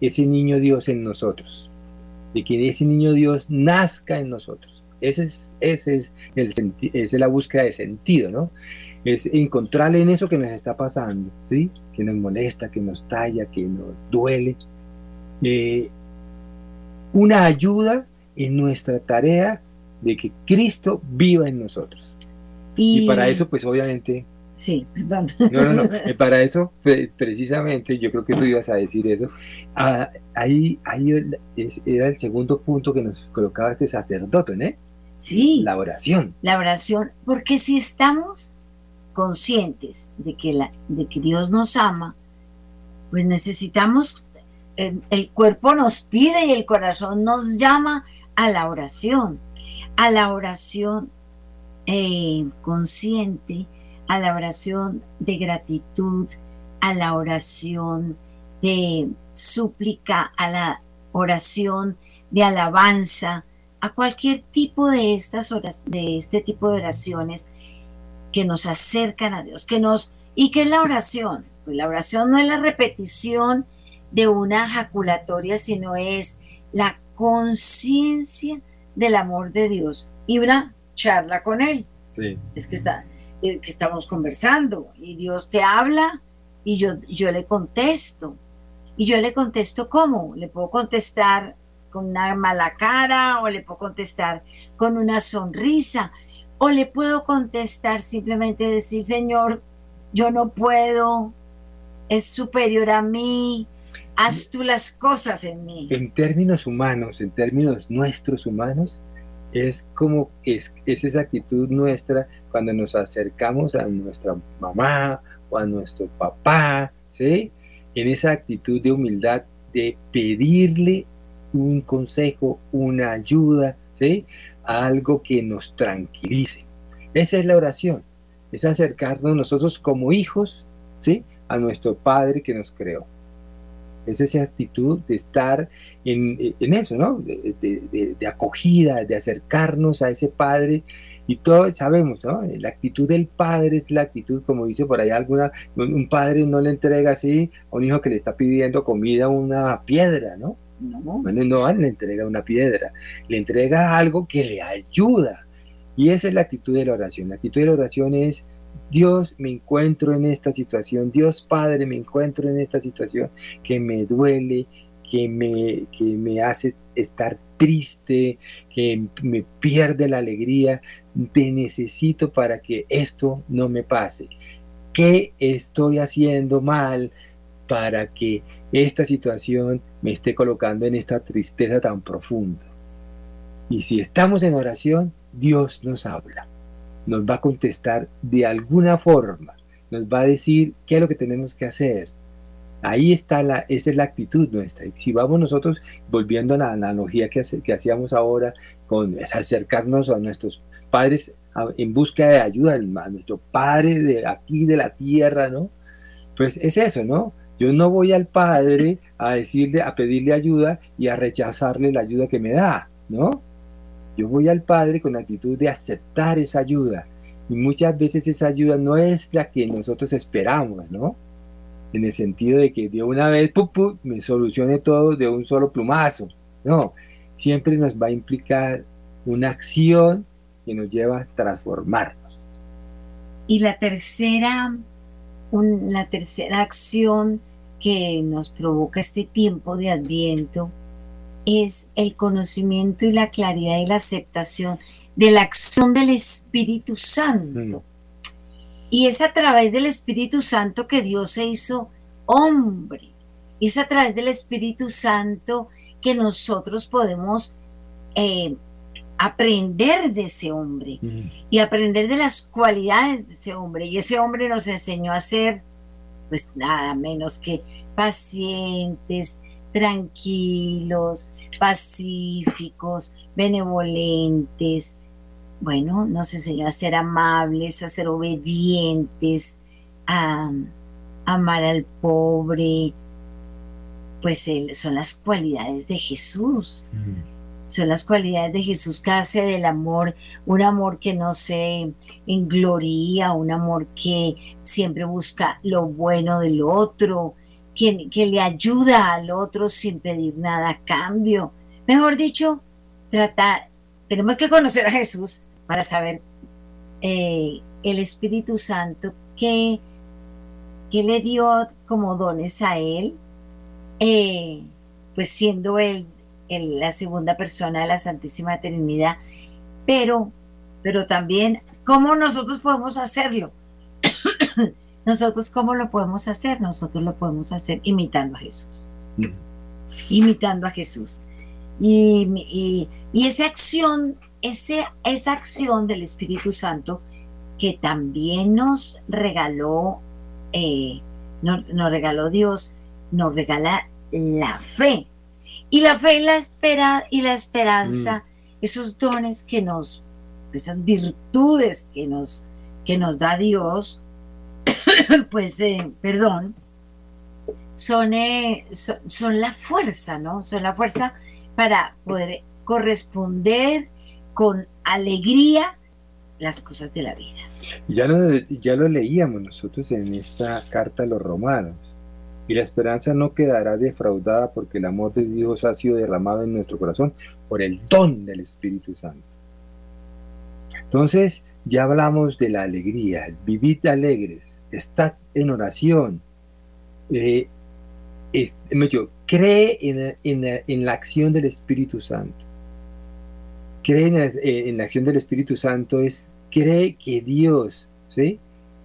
ese 0.00 0.26
niño 0.26 0.60
Dios 0.60 0.88
en 0.88 1.02
nosotros, 1.02 1.70
de 2.34 2.44
que 2.44 2.68
ese 2.68 2.84
niño 2.84 3.12
Dios 3.12 3.50
nazca 3.50 4.18
en 4.18 4.30
nosotros. 4.30 4.82
Ese 5.00 5.24
es, 5.24 5.54
ese 5.60 5.96
es, 5.96 6.12
el, 6.34 6.48
esa 6.48 7.16
es 7.16 7.20
la 7.20 7.28
búsqueda 7.28 7.62
de 7.62 7.72
sentido, 7.72 8.30
¿no? 8.30 8.50
Es 9.04 9.26
encontrarle 9.26 10.02
en 10.02 10.08
eso 10.08 10.28
que 10.28 10.38
nos 10.38 10.50
está 10.50 10.76
pasando, 10.76 11.30
¿sí? 11.48 11.70
Que 11.92 12.02
nos 12.02 12.16
molesta, 12.16 12.70
que 12.70 12.80
nos 12.80 13.06
talla, 13.08 13.46
que 13.46 13.62
nos 13.62 14.10
duele. 14.10 14.56
Eh, 15.42 15.88
una 17.12 17.44
ayuda 17.44 18.06
en 18.36 18.56
nuestra 18.56 18.98
tarea 18.98 19.62
de 20.02 20.16
que 20.16 20.32
Cristo 20.46 21.00
viva 21.10 21.48
en 21.48 21.60
nosotros. 21.60 22.07
Y, 22.78 23.06
para 23.06 23.28
eso, 23.28 23.48
pues 23.48 23.64
obviamente... 23.64 24.24
Sí, 24.54 24.86
perdón. 24.92 25.28
No, 25.52 25.64
no, 25.64 25.72
no. 25.72 25.82
Eh, 26.04 26.14
para 26.14 26.40
eso, 26.42 26.72
precisamente, 27.16 27.98
yo 27.98 28.10
creo 28.10 28.24
que 28.24 28.34
tú 28.34 28.44
ibas 28.44 28.68
a 28.68 28.74
decir 28.74 29.06
eso. 29.06 29.28
Ah, 29.74 30.08
ahí, 30.34 30.78
ahí 30.84 31.12
era 31.86 32.08
el 32.08 32.16
segundo 32.16 32.60
punto 32.60 32.92
que 32.92 33.02
nos 33.02 33.28
colocaba 33.32 33.72
este 33.72 33.86
sacerdote, 33.86 34.56
¿no? 34.56 34.66
Sí. 35.16 35.62
La 35.64 35.76
oración. 35.76 36.34
La 36.42 36.58
oración, 36.58 37.12
porque 37.24 37.58
si 37.58 37.76
estamos 37.76 38.54
conscientes 39.12 40.10
de 40.18 40.34
que, 40.34 40.52
la, 40.52 40.72
de 40.88 41.06
que 41.06 41.20
Dios 41.20 41.50
nos 41.50 41.76
ama, 41.76 42.16
pues 43.10 43.26
necesitamos, 43.26 44.26
el, 44.76 45.02
el 45.10 45.30
cuerpo 45.30 45.74
nos 45.74 46.02
pide 46.02 46.46
y 46.46 46.52
el 46.52 46.64
corazón 46.64 47.24
nos 47.24 47.56
llama 47.56 48.04
a 48.36 48.50
la 48.50 48.68
oración, 48.68 49.40
a 49.96 50.10
la 50.10 50.32
oración 50.32 51.10
eh, 51.90 52.44
consciente 52.60 53.66
a 54.08 54.18
la 54.18 54.34
oración 54.34 55.02
de 55.20 55.38
gratitud, 55.38 56.28
a 56.82 56.92
la 56.92 57.14
oración 57.14 58.18
de 58.60 59.08
súplica, 59.32 60.30
a 60.36 60.50
la 60.50 60.82
oración 61.12 61.96
de 62.30 62.44
alabanza, 62.44 63.46
a 63.80 63.94
cualquier 63.94 64.40
tipo 64.40 64.90
de 64.90 65.14
estas 65.14 65.50
horas, 65.50 65.82
de 65.86 66.18
este 66.18 66.42
tipo 66.42 66.68
de 66.68 66.76
oraciones 66.76 67.48
que 68.32 68.44
nos 68.44 68.66
acercan 68.66 69.32
a 69.32 69.42
Dios, 69.42 69.64
que 69.64 69.80
nos 69.80 70.12
y 70.34 70.50
qué 70.50 70.62
es 70.62 70.68
la 70.68 70.82
oración. 70.82 71.46
Pues 71.64 71.74
la 71.74 71.88
oración 71.88 72.30
no 72.30 72.36
es 72.36 72.46
la 72.46 72.58
repetición 72.58 73.64
de 74.12 74.28
una 74.28 74.68
jaculatoria, 74.68 75.56
sino 75.56 75.96
es 75.96 76.38
la 76.70 77.00
conciencia 77.14 78.60
del 78.94 79.16
amor 79.16 79.52
de 79.52 79.70
Dios 79.70 80.10
y 80.26 80.38
una 80.38 80.74
charla 80.98 81.42
con 81.42 81.62
Él. 81.62 81.86
Es 82.54 82.66
que, 82.66 82.74
está, 82.74 83.04
eh, 83.40 83.60
que 83.60 83.70
estamos 83.70 84.08
conversando 84.08 84.88
y 84.96 85.16
Dios 85.16 85.48
te 85.48 85.62
habla 85.62 86.20
y 86.64 86.76
yo, 86.76 86.96
yo 87.08 87.30
le 87.30 87.44
contesto. 87.44 88.36
Y 88.96 89.06
yo 89.06 89.16
le 89.18 89.32
contesto 89.32 89.88
cómo. 89.88 90.34
Le 90.34 90.48
puedo 90.48 90.70
contestar 90.70 91.54
con 91.90 92.06
una 92.06 92.34
mala 92.34 92.74
cara 92.76 93.40
o 93.40 93.48
le 93.48 93.62
puedo 93.62 93.78
contestar 93.78 94.42
con 94.76 94.96
una 94.96 95.20
sonrisa 95.20 96.10
o 96.58 96.68
le 96.70 96.86
puedo 96.86 97.22
contestar 97.22 98.02
simplemente 98.02 98.64
decir, 98.68 99.04
Señor, 99.04 99.62
yo 100.12 100.32
no 100.32 100.48
puedo, 100.48 101.32
es 102.08 102.24
superior 102.24 102.90
a 102.90 103.00
mí, 103.00 103.68
haz 104.16 104.50
tú 104.50 104.64
las 104.64 104.90
cosas 104.90 105.44
en 105.44 105.64
mí. 105.64 105.86
En 105.92 106.10
términos 106.10 106.66
humanos, 106.66 107.20
en 107.20 107.30
términos 107.30 107.88
nuestros 107.88 108.46
humanos, 108.46 109.00
es 109.52 109.88
como 109.94 110.30
es, 110.44 110.74
esa 110.86 111.20
actitud 111.20 111.68
nuestra 111.68 112.28
cuando 112.50 112.72
nos 112.72 112.94
acercamos 112.94 113.74
a 113.74 113.86
nuestra 113.86 114.36
mamá 114.60 115.20
o 115.50 115.58
a 115.58 115.66
nuestro 115.66 116.06
papá, 116.06 116.92
¿sí? 117.08 117.50
En 117.94 118.08
esa 118.08 118.32
actitud 118.32 118.80
de 118.80 118.92
humildad 118.92 119.44
de 119.72 119.96
pedirle 120.12 121.06
un 121.52 121.80
consejo, 121.80 122.60
una 122.72 123.12
ayuda, 123.12 123.76
¿sí? 123.98 124.26
algo 124.64 125.22
que 125.22 125.42
nos 125.42 125.74
tranquilice. 125.74 126.64
Esa 127.14 127.38
es 127.38 127.44
la 127.46 127.56
oración, 127.56 128.02
es 128.52 128.64
acercarnos 128.66 129.34
nosotros 129.34 129.78
como 129.78 130.12
hijos, 130.12 130.66
¿sí? 130.98 131.24
A 131.48 131.56
nuestro 131.56 131.94
Padre 131.94 132.42
que 132.42 132.52
nos 132.52 132.70
creó. 132.70 133.06
Es 134.08 134.20
esa 134.20 134.42
actitud 134.42 135.00
de 135.08 135.16
estar 135.16 135.68
en, 136.04 136.54
eso, 136.60 136.96
¿no? 136.96 137.20
De, 137.20 138.16
de, 138.18 138.26
acogida, 138.26 139.04
de 139.04 139.16
acercarnos 139.16 140.02
a 140.02 140.10
ese 140.10 140.28
Padre. 140.28 140.82
Y 141.26 141.36
todos 141.36 141.76
sabemos, 141.76 142.24
¿no? 142.24 142.42
La 142.58 142.70
actitud 142.70 143.06
del 143.06 143.26
padre 143.26 143.76
es 143.76 143.90
la 143.90 144.00
actitud, 144.00 144.42
como 144.46 144.64
dice 144.64 144.86
por 144.86 144.98
ahí 144.98 145.10
alguna, 145.10 145.52
un 145.76 146.08
padre 146.08 146.46
no 146.46 146.58
le 146.58 146.70
entrega 146.70 147.12
así 147.12 147.50
a 147.70 147.76
un 147.76 147.84
hijo 147.84 148.00
que 148.00 148.08
le 148.08 148.16
está 148.16 148.34
pidiendo 148.34 148.82
comida 148.82 149.28
una 149.28 149.82
piedra, 149.84 150.38
¿no? 150.38 150.56
No, 150.80 151.22
no 151.22 151.72
le 151.72 151.88
entrega 151.88 152.26
una 152.26 152.42
piedra, 152.42 152.92
le 153.28 153.36
entrega 153.36 153.96
algo 153.96 154.26
que 154.26 154.44
le 154.44 154.62
ayuda. 154.62 155.46
Y 155.96 156.10
esa 156.10 156.28
es 156.28 156.34
la 156.34 156.42
actitud 156.42 156.74
de 156.74 156.84
la 156.84 156.92
oración. 156.92 157.28
La 157.28 157.34
actitud 157.34 157.60
de 157.60 157.66
la 157.66 157.72
oración 157.72 158.14
es, 158.14 158.46
Dios, 158.90 159.34
me 159.38 159.50
encuentro 159.50 160.14
en 160.14 160.24
esta 160.24 160.50
situación, 160.50 161.10
Dios 161.10 161.42
Padre, 161.46 161.84
me 161.86 161.96
encuentro 161.96 162.48
en 162.48 162.60
esta 162.60 162.80
situación 162.80 163.30
que 163.62 163.78
me 163.78 164.06
duele, 164.06 164.66
que 165.10 165.28
me, 165.28 165.84
que 165.96 166.04
me 166.04 166.42
hace 166.42 166.74
estar 166.94 167.38
triste, 167.56 168.38
que 168.74 169.06
me 169.22 169.44
pierde 169.60 170.08
la 170.08 170.18
alegría, 170.18 170.80
te 171.32 171.50
necesito 171.50 172.32
para 172.32 172.60
que 172.60 172.86
esto 172.88 173.42
no 173.48 173.68
me 173.68 173.82
pase. 173.82 174.28
¿Qué 174.92 175.32
estoy 175.38 175.98
haciendo 175.98 176.60
mal 176.60 177.12
para 177.68 178.06
que 178.08 178.42
esta 178.72 179.04
situación 179.04 179.80
me 180.02 180.12
esté 180.12 180.34
colocando 180.34 180.86
en 180.86 180.94
esta 180.94 181.20
tristeza 181.20 181.80
tan 181.80 182.00
profunda. 182.00 182.64
Y 183.70 183.82
si 183.82 184.00
estamos 184.00 184.42
en 184.42 184.54
oración, 184.54 185.12
Dios 185.32 185.84
nos 185.84 186.06
habla, 186.06 186.48
nos 187.08 187.24
va 187.24 187.36
a 187.36 187.40
contestar 187.40 188.08
de 188.20 188.44
alguna 188.44 188.98
forma, 188.98 189.54
nos 189.90 190.04
va 190.04 190.20
a 190.20 190.26
decir 190.26 190.74
qué 190.86 190.96
es 190.96 191.00
lo 191.00 191.08
que 191.08 191.14
tenemos 191.14 191.54
que 191.54 191.64
hacer. 191.64 192.10
Ahí 192.82 193.12
está 193.12 193.42
la, 193.42 193.64
esa 193.68 193.90
es 193.90 193.96
la 193.96 194.04
actitud 194.04 194.48
nuestra. 194.50 194.84
Y 194.84 194.92
si 194.94 195.10
vamos 195.12 195.40
nosotros, 195.40 195.80
volviendo 196.10 196.54
a 196.54 196.58
la 196.58 196.72
analogía 196.72 197.28
que, 197.28 197.40
hacíamos 197.72 198.12
ahora, 198.12 198.52
con 198.86 199.16
acercarnos 199.20 200.10
a 200.10 200.18
nuestros 200.18 200.62
padres 200.90 201.34
en 201.76 201.94
busca 201.94 202.28
de 202.28 202.40
ayuda, 202.40 202.74
a 202.74 203.08
nuestro 203.08 203.38
Padre 203.38 204.00
de 204.00 204.26
aquí, 204.26 204.64
de 204.64 204.76
la 204.76 204.90
tierra, 204.90 205.48
¿no? 205.48 205.70
Pues 206.36 206.56
es 206.58 206.76
eso, 206.76 207.04
¿no? 207.04 207.32
Yo 207.58 207.72
no 207.72 207.90
voy 207.90 208.12
al 208.12 208.26
Padre 208.26 208.98
a 209.16 209.32
decirle, 209.32 209.82
a 209.82 209.96
pedirle 209.96 210.34
ayuda 210.34 210.78
y 210.96 211.08
a 211.08 211.16
rechazarle 211.16 211.90
la 211.90 212.02
ayuda 212.02 212.28
que 212.28 212.38
me 212.38 212.52
da, 212.52 212.88
¿no? 213.08 213.42
Yo 214.18 214.26
voy 214.26 214.48
al 214.48 214.62
Padre 214.62 215.00
con 215.00 215.12
la 215.12 215.20
actitud 215.20 215.56
de 215.56 215.68
aceptar 215.68 216.40
esa 216.40 216.58
ayuda. 216.58 217.06
Y 217.48 217.54
muchas 217.54 217.96
veces 217.96 218.26
esa 218.26 218.48
ayuda 218.48 218.76
no 218.76 218.96
es 218.96 219.32
la 219.32 219.48
que 219.48 219.64
nosotros 219.68 220.12
esperamos, 220.12 220.90
¿no? 220.90 221.14
En 221.92 222.04
el 222.04 222.12
sentido 222.12 222.58
de 222.58 222.72
que 222.72 222.88
de 222.88 223.04
una 223.04 223.28
vez 223.30 223.52
me 224.02 224.20
solucione 224.20 224.80
todo 224.80 225.14
de 225.14 225.28
un 225.28 225.44
solo 225.44 225.70
plumazo. 225.70 226.28
No, 226.64 226.94
siempre 227.30 227.76
nos 227.76 227.94
va 227.94 228.08
a 228.08 228.10
implicar 228.10 228.82
una 229.24 229.50
acción 229.50 230.26
que 230.66 230.74
nos 230.74 230.90
lleva 230.90 231.20
a 231.20 231.24
transformarnos. 231.36 232.40
Y 233.46 233.60
la 233.60 233.78
tercera, 233.78 234.76
la 235.52 236.10
tercera 236.10 236.60
acción 236.60 237.40
que 237.78 238.20
nos 238.24 238.50
provoca 238.50 238.98
este 238.98 239.22
tiempo 239.24 239.76
de 239.76 239.92
adviento 239.92 240.72
es 241.48 241.90
el 241.94 242.14
conocimiento 242.14 243.06
y 243.06 243.12
la 243.12 243.30
claridad 243.30 243.78
y 243.78 243.86
la 243.86 243.96
aceptación 243.96 244.78
de 245.16 245.30
la 245.30 245.40
acción 245.40 245.94
del 245.94 246.10
Espíritu 246.10 246.96
Santo. 246.96 247.78
Mm. 247.78 247.82
Y 248.90 249.06
es 249.06 249.20
a 249.20 249.32
través 249.32 249.72
del 249.72 249.86
Espíritu 249.86 250.42
Santo 250.42 250.86
que 250.86 251.02
Dios 251.02 251.30
se 251.30 251.46
hizo 251.46 251.88
hombre. 252.26 253.12
Es 253.60 253.78
a 253.78 253.88
través 253.88 254.14
del 254.14 254.28
Espíritu 254.28 254.90
Santo 254.90 255.68
que 256.02 256.14
nosotros 256.14 256.86
podemos 256.86 257.56
eh, 258.14 258.54
aprender 259.16 260.12
de 260.12 260.24
ese 260.24 260.52
hombre 260.52 260.98
mm. 261.00 261.30
y 261.50 261.58
aprender 261.58 262.08
de 262.08 262.16
las 262.16 262.42
cualidades 262.42 263.26
de 263.26 263.32
ese 263.32 263.54
hombre. 263.54 263.86
Y 263.86 263.96
ese 263.96 264.18
hombre 264.18 264.48
nos 264.48 264.68
enseñó 264.68 265.12
a 265.12 265.20
ser 265.20 265.62
pues 266.28 266.52
nada 266.54 266.94
menos 266.94 267.38
que 267.38 267.62
pacientes, 267.94 269.40
tranquilos, 269.72 271.32
pacíficos, 271.58 273.16
benevolentes. 273.36 274.98
Bueno, 275.60 276.06
nos 276.06 276.34
enseñó 276.34 276.66
a 276.66 276.70
ser 276.70 276.94
amables, 276.94 277.82
a 277.82 277.88
ser 277.88 278.08
obedientes, 278.08 279.58
a, 280.06 280.50
amar 281.24 281.64
al 281.64 281.84
pobre. 281.84 282.94
Pues 284.22 284.50
son 284.72 284.94
las 284.94 285.14
cualidades 285.14 285.88
de 285.88 285.98
Jesús 285.98 286.86
son 287.68 287.88
las 287.88 288.04
cualidades 288.04 288.52
de 288.52 288.62
Jesús 288.62 289.00
que 289.00 289.10
hace 289.10 289.42
del 289.42 289.64
amor 289.64 290.14
un 290.46 290.62
amor 290.62 290.98
que 290.98 291.14
no 291.14 291.34
se 291.34 291.92
engloría, 292.26 293.32
un 293.32 293.52
amor 293.52 293.86
que 293.88 294.56
siempre 294.62 295.04
busca 295.04 295.60
lo 295.62 295.86
bueno 295.86 296.40
del 296.40 296.62
otro, 296.62 297.34
que, 297.78 298.10
que 298.10 298.26
le 298.26 298.40
ayuda 298.40 299.14
al 299.14 299.30
otro 299.30 299.68
sin 299.68 300.00
pedir 300.00 300.36
nada 300.36 300.70
a 300.70 300.78
cambio. 300.80 301.52
Mejor 301.86 302.16
dicho, 302.16 302.60
trata, 303.08 303.68
tenemos 304.08 304.36
que 304.36 304.48
conocer 304.48 304.86
a 304.86 304.90
Jesús 304.90 305.44
para 305.66 305.84
saber 305.84 306.20
eh, 307.00 307.60
el 307.84 307.98
Espíritu 308.00 308.58
Santo 308.58 309.14
que, 309.36 309.78
que, 310.90 311.02
le 311.04 311.20
dio 311.20 311.68
como 311.86 312.16
dones 312.16 312.60
a 312.62 312.78
él, 312.78 313.14
eh, 314.00 314.64
pues 315.14 315.28
siendo 315.28 315.78
él 315.78 316.06
la 316.48 316.90
segunda 316.90 317.36
persona 317.36 317.82
de 317.82 317.86
la 317.86 317.98
Santísima 317.98 318.60
Trinidad, 318.60 319.18
pero, 319.86 320.32
pero 320.82 321.06
también 321.06 321.62
cómo 321.84 322.16
nosotros 322.16 322.58
podemos 322.58 322.96
hacerlo. 322.98 323.52
Nosotros 325.04 325.50
cómo 325.50 325.74
lo 325.74 325.90
podemos 325.90 326.28
hacer, 326.28 326.60
nosotros 326.60 327.02
lo 327.02 327.14
podemos 327.14 327.52
hacer 327.52 327.80
imitando 327.82 328.36
a 328.36 328.40
Jesús, 328.40 328.90
imitando 330.10 330.66
a 330.66 330.70
Jesús. 330.70 331.22
Y, 331.80 332.88
esa 333.14 333.46
acción, 333.46 334.16
ese, 334.42 334.86
esa 335.04 335.32
acción 335.32 335.86
del 335.86 336.02
Espíritu 336.02 336.52
Santo 336.52 337.00
que 337.58 337.78
también 337.80 338.54
nos 338.54 339.00
regaló, 339.08 340.00
eh, 340.52 341.00
nos 341.42 341.90
regaló 341.90 342.30
Dios, 342.30 342.74
nos 343.10 343.34
regala 343.34 343.88
la 344.12 344.60
fe, 344.60 345.06
y 345.70 345.80
la 345.80 345.98
fe 345.98 346.18
y 346.18 346.22
la, 346.22 346.36
espera, 346.36 347.04
y 347.10 347.22
la 347.22 347.34
esperanza, 347.34 348.18
mm. 348.18 348.58
esos 348.62 348.98
dones 348.98 349.44
que 349.44 349.62
nos, 349.62 350.02
esas 350.52 350.84
virtudes 350.84 351.88
que 351.92 352.06
nos, 352.06 352.46
que 352.84 352.96
nos 352.96 353.18
da 353.18 353.36
Dios, 353.36 354.02
pues, 355.30 355.60
eh, 355.60 355.90
perdón, 356.00 356.54
son, 357.74 358.12
eh, 358.12 358.64
son, 358.72 359.40
la 359.40 359.52
fuerza, 359.52 360.18
¿no? 360.18 360.42
Son 360.42 360.62
la 360.62 360.74
fuerza 360.74 361.14
para 361.54 361.94
poder 362.04 362.42
corresponder 362.64 363.88
con 364.34 364.66
alegría 364.84 365.76
las 366.38 366.60
cosas 366.60 366.92
de 366.94 367.02
la 367.02 367.14
vida. 367.14 367.40
Ya 367.88 368.06
ya 368.48 368.76
lo 368.76 368.88
leíamos 368.88 369.42
nosotros 369.42 369.90
en 369.90 370.14
esta 370.14 370.62
carta 370.70 371.02
a 371.02 371.06
los 371.06 371.20
romanos 371.20 371.74
y 372.48 372.54
la 372.54 372.62
esperanza 372.62 373.12
no 373.12 373.34
quedará 373.34 373.76
defraudada 373.76 374.50
porque 374.52 374.78
el 374.78 374.86
amor 374.86 375.12
de 375.12 375.24
Dios 375.24 375.64
ha 375.64 375.74
sido 375.74 375.96
derramado 375.96 376.42
en 376.42 376.54
nuestro 376.54 376.78
corazón 376.78 377.12
por 377.48 377.60
el 377.60 377.80
don 377.88 378.24
del 378.24 378.40
Espíritu 378.40 378.94
Santo. 378.94 379.22
Entonces, 380.82 381.42
ya 381.66 381.82
hablamos 381.84 382.38
de 382.38 382.48
la 382.48 382.62
alegría, 382.62 383.28
vivid 383.44 383.84
alegres, 383.86 384.57
estad 384.70 385.14
en 385.34 385.50
oración, 385.50 386.20
eh, 387.10 387.48
cree 389.26 389.78
en, 390.24 390.84
la 390.84 390.92
acción 390.92 391.32
del 391.32 391.46
Espíritu 391.46 392.00
Santo. 392.00 392.44
Cree 393.82 394.06
en 394.06 394.76
la, 394.76 394.84
acción 394.84 395.04
del 395.04 395.16
Espíritu 395.16 395.56
Santo 395.56 396.00
es, 396.00 396.30
cree 396.50 396.94
que 396.94 397.20
Dios 397.22 397.88
¿sí? 398.08 398.38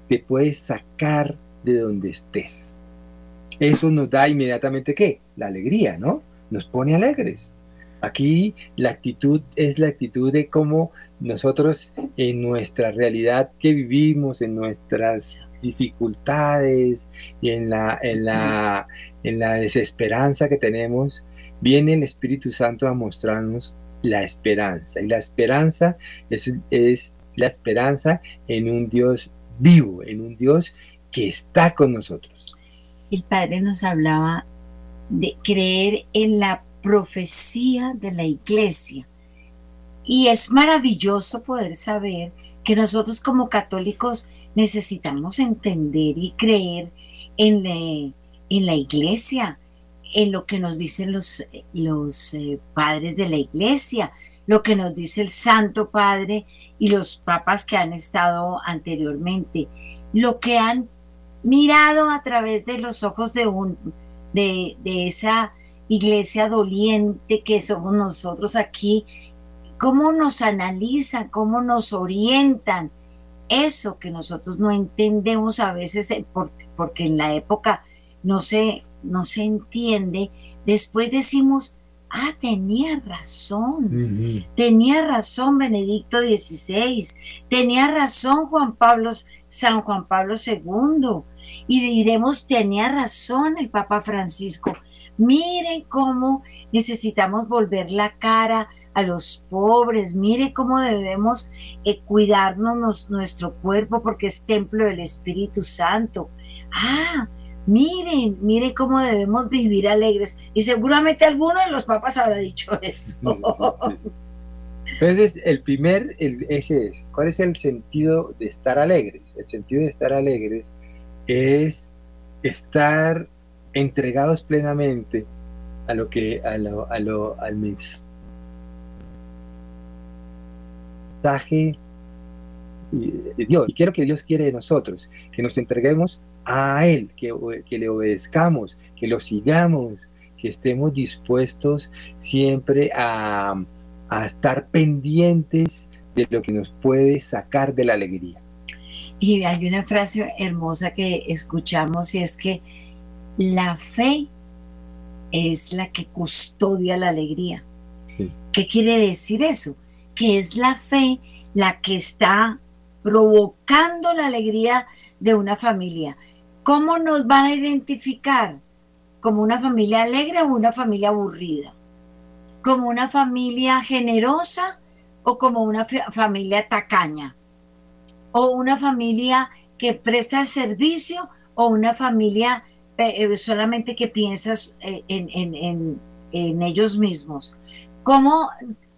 te 0.07 0.19
puede 0.19 0.53
sacar 0.53 1.35
de 1.63 1.79
donde 1.79 2.09
estés 2.09 2.75
eso 3.59 3.89
nos 3.89 4.09
da 4.09 4.27
inmediatamente 4.27 4.95
qué? 4.95 5.19
La 5.35 5.47
alegría, 5.47 5.97
¿no? 5.97 6.21
Nos 6.49 6.65
pone 6.65 6.95
alegres. 6.95 7.51
Aquí 8.01 8.53
la 8.75 8.89
actitud 8.89 9.41
es 9.55 9.79
la 9.79 9.87
actitud 9.87 10.31
de 10.31 10.47
cómo 10.47 10.91
nosotros 11.23 11.93
en 12.17 12.41
nuestra 12.41 12.91
realidad 12.91 13.51
que 13.57 13.73
vivimos, 13.73 14.41
en 14.41 14.55
nuestras 14.55 15.47
dificultades 15.61 17.09
y 17.41 17.51
en 17.51 17.69
la, 17.69 17.97
en 18.01 18.25
la, 18.25 18.87
en 19.23 19.39
la 19.39 19.53
desesperanza 19.53 20.49
que 20.49 20.57
tenemos, 20.57 21.23
viene 21.61 21.93
el 21.93 22.03
Espíritu 22.03 22.51
Santo 22.51 22.87
a 22.87 22.93
mostrarnos 22.93 23.73
la 24.01 24.21
esperanza. 24.21 24.99
Y 25.01 25.07
la 25.07 25.17
esperanza 25.17 25.97
es, 26.29 26.53
es 26.69 27.15
la 27.35 27.47
esperanza 27.47 28.21
en 28.49 28.69
un 28.69 28.89
Dios 28.89 29.31
vivo, 29.59 30.03
en 30.03 30.19
un 30.19 30.35
Dios 30.35 30.75
que 31.09 31.29
está 31.29 31.73
con 31.73 31.93
nosotros. 31.93 32.57
El 33.09 33.23
Padre 33.23 33.61
nos 33.61 33.83
hablaba 33.85 34.45
de 35.09 35.37
creer 35.41 36.05
en 36.11 36.39
la 36.39 36.63
profecía 36.81 37.93
de 37.95 38.11
la 38.11 38.23
iglesia. 38.25 39.07
Y 40.05 40.27
es 40.27 40.51
maravilloso 40.51 41.43
poder 41.43 41.75
saber 41.75 42.31
que 42.63 42.75
nosotros 42.75 43.21
como 43.21 43.49
católicos 43.49 44.29
necesitamos 44.55 45.39
entender 45.39 46.17
y 46.17 46.33
creer 46.37 46.91
en, 47.37 47.65
en 48.49 48.65
la 48.65 48.75
iglesia, 48.75 49.59
en 50.13 50.31
lo 50.31 50.45
que 50.45 50.59
nos 50.59 50.77
dicen 50.77 51.11
los, 51.11 51.45
los 51.73 52.33
eh, 52.33 52.59
padres 52.73 53.17
de 53.17 53.29
la 53.29 53.37
iglesia, 53.37 54.11
lo 54.45 54.61
que 54.61 54.75
nos 54.75 54.93
dice 54.93 55.21
el 55.21 55.29
Santo 55.29 55.89
Padre 55.89 56.45
y 56.77 56.89
los 56.89 57.17
papas 57.17 57.65
que 57.65 57.77
han 57.77 57.93
estado 57.93 58.59
anteriormente, 58.63 59.67
lo 60.11 60.39
que 60.39 60.57
han 60.57 60.89
mirado 61.41 62.09
a 62.09 62.23
través 62.23 62.65
de 62.65 62.77
los 62.77 63.03
ojos 63.03 63.33
de, 63.33 63.47
un, 63.47 63.77
de, 64.33 64.77
de 64.83 65.07
esa 65.07 65.53
iglesia 65.87 66.47
doliente 66.49 67.41
que 67.41 67.61
somos 67.61 67.93
nosotros 67.93 68.55
aquí, 68.55 69.05
cómo 69.83 70.13
nos 70.13 70.41
analizan, 70.41 71.27
cómo 71.27 71.59
nos 71.59 71.91
orientan, 71.91 72.89
eso 73.49 73.99
que 73.99 74.11
nosotros 74.11 74.57
no 74.57 74.71
entendemos 74.71 75.59
a 75.59 75.73
veces 75.73 76.07
porque, 76.31 76.69
porque 76.77 77.03
en 77.07 77.17
la 77.17 77.33
época 77.33 77.83
no 78.23 78.39
se, 78.39 78.85
no 79.03 79.25
se 79.25 79.43
entiende, 79.43 80.31
después 80.65 81.11
decimos, 81.11 81.75
ah, 82.09 82.29
tenía 82.39 83.01
razón, 83.05 84.45
tenía 84.55 85.05
razón 85.05 85.57
Benedicto 85.57 86.21
XVI, 86.21 87.05
tenía 87.49 87.91
razón 87.91 88.45
Juan 88.45 88.77
Pablo, 88.77 89.11
San 89.47 89.81
Juan 89.81 90.07
Pablo 90.07 90.35
II, 90.35 91.25
y 91.67 91.81
diremos, 91.81 92.47
tenía 92.47 92.87
razón 92.87 93.57
el 93.57 93.69
Papa 93.69 93.99
Francisco. 93.99 94.71
Miren 95.17 95.83
cómo 95.89 96.41
necesitamos 96.71 97.49
volver 97.49 97.91
la 97.91 98.13
cara 98.17 98.69
a 98.93 99.01
los 99.01 99.43
pobres, 99.49 100.15
mire 100.15 100.53
cómo 100.53 100.79
debemos 100.79 101.51
eh, 101.83 102.01
cuidarnos 102.05 103.09
nuestro 103.09 103.53
cuerpo 103.55 104.01
porque 104.01 104.27
es 104.27 104.45
templo 104.45 104.85
del 104.85 104.99
Espíritu 104.99 105.61
Santo. 105.61 106.29
Ah, 106.71 107.27
miren, 107.65 108.37
miren 108.41 108.73
cómo 108.73 108.99
debemos 108.99 109.49
vivir 109.49 109.87
alegres. 109.87 110.37
Y 110.53 110.61
seguramente 110.61 111.25
alguno 111.25 111.59
de 111.65 111.71
los 111.71 111.85
papas 111.85 112.17
habrá 112.17 112.37
dicho 112.37 112.71
eso. 112.81 113.19
Entonces, 114.85 115.39
el 115.43 115.61
primer, 115.61 116.15
ese 116.19 116.87
es, 116.87 117.09
¿cuál 117.13 117.29
es 117.29 117.39
el 117.39 117.55
sentido 117.55 118.33
de 118.37 118.45
estar 118.45 118.77
alegres? 118.77 119.35
El 119.37 119.47
sentido 119.47 119.81
de 119.81 119.87
estar 119.87 120.13
alegres 120.13 120.71
es 121.25 121.89
estar 122.43 123.27
entregados 123.73 124.43
plenamente 124.43 125.25
a 125.87 125.93
lo 125.93 126.09
que, 126.09 126.41
a 126.43 126.57
lo, 126.57 126.89
a 126.91 126.99
lo, 126.99 127.39
al 127.41 127.55
mensaje 127.55 128.02
de 132.91 133.45
Dios. 133.45 133.65
Y 133.67 133.73
quiero 133.73 133.93
que 133.93 134.05
Dios 134.05 134.23
quiere 134.23 134.45
de 134.45 134.51
nosotros, 134.51 135.09
que 135.31 135.41
nos 135.41 135.57
entreguemos 135.57 136.21
a 136.45 136.85
Él, 136.85 137.09
que, 137.15 137.33
que 137.65 137.77
le 137.77 137.89
obedezcamos, 137.89 138.77
que 138.95 139.07
lo 139.07 139.19
sigamos, 139.19 140.07
que 140.37 140.49
estemos 140.49 140.93
dispuestos 140.93 141.89
siempre 142.17 142.91
a, 142.93 143.55
a 144.09 144.25
estar 144.25 144.67
pendientes 144.67 145.87
de 146.15 146.27
lo 146.29 146.41
que 146.41 146.51
nos 146.51 146.69
puede 146.81 147.19
sacar 147.19 147.73
de 147.73 147.85
la 147.85 147.93
alegría. 147.93 148.39
Y 149.19 149.43
hay 149.43 149.65
una 149.67 149.83
frase 149.83 150.33
hermosa 150.37 150.93
que 150.93 151.23
escuchamos 151.27 152.13
y 152.13 152.19
es 152.19 152.35
que 152.37 152.61
la 153.37 153.77
fe 153.77 154.27
es 155.31 155.73
la 155.73 155.91
que 155.91 156.05
custodia 156.05 156.97
la 156.97 157.09
alegría. 157.09 157.63
¿Qué 158.51 158.67
quiere 158.67 158.99
decir 158.99 159.41
eso? 159.41 159.75
Que 160.15 160.37
es 160.37 160.55
la 160.55 160.75
fe 160.75 161.19
la 161.53 161.81
que 161.81 161.95
está 161.95 162.59
provocando 163.03 164.13
la 164.13 164.27
alegría 164.27 164.87
de 165.19 165.35
una 165.35 165.55
familia. 165.55 166.17
¿Cómo 166.63 166.97
nos 166.97 167.27
van 167.27 167.45
a 167.45 167.53
identificar? 167.53 168.59
¿Como 169.19 169.41
una 169.41 169.59
familia 169.59 170.03
alegre 170.03 170.41
o 170.41 170.47
una 170.47 170.71
familia 170.71 171.09
aburrida? 171.09 171.73
¿Como 172.61 172.89
una 172.89 173.09
familia 173.09 173.81
generosa 173.81 174.79
o 175.23 175.37
como 175.37 175.63
una 175.63 175.85
familia 175.85 176.67
tacaña? 176.67 177.35
¿O 178.31 178.51
una 178.51 178.77
familia 178.77 179.49
que 179.77 179.93
presta 179.93 180.39
el 180.39 180.47
servicio 180.47 181.29
o 181.55 181.67
una 181.67 181.93
familia 181.93 182.63
eh, 182.97 183.35
solamente 183.37 183.95
que 183.95 184.07
piensas 184.07 184.75
eh, 184.79 185.03
en, 185.07 185.99
ellos 186.31 186.97
mismos? 186.97 187.59
¿Cómo, 188.03 188.49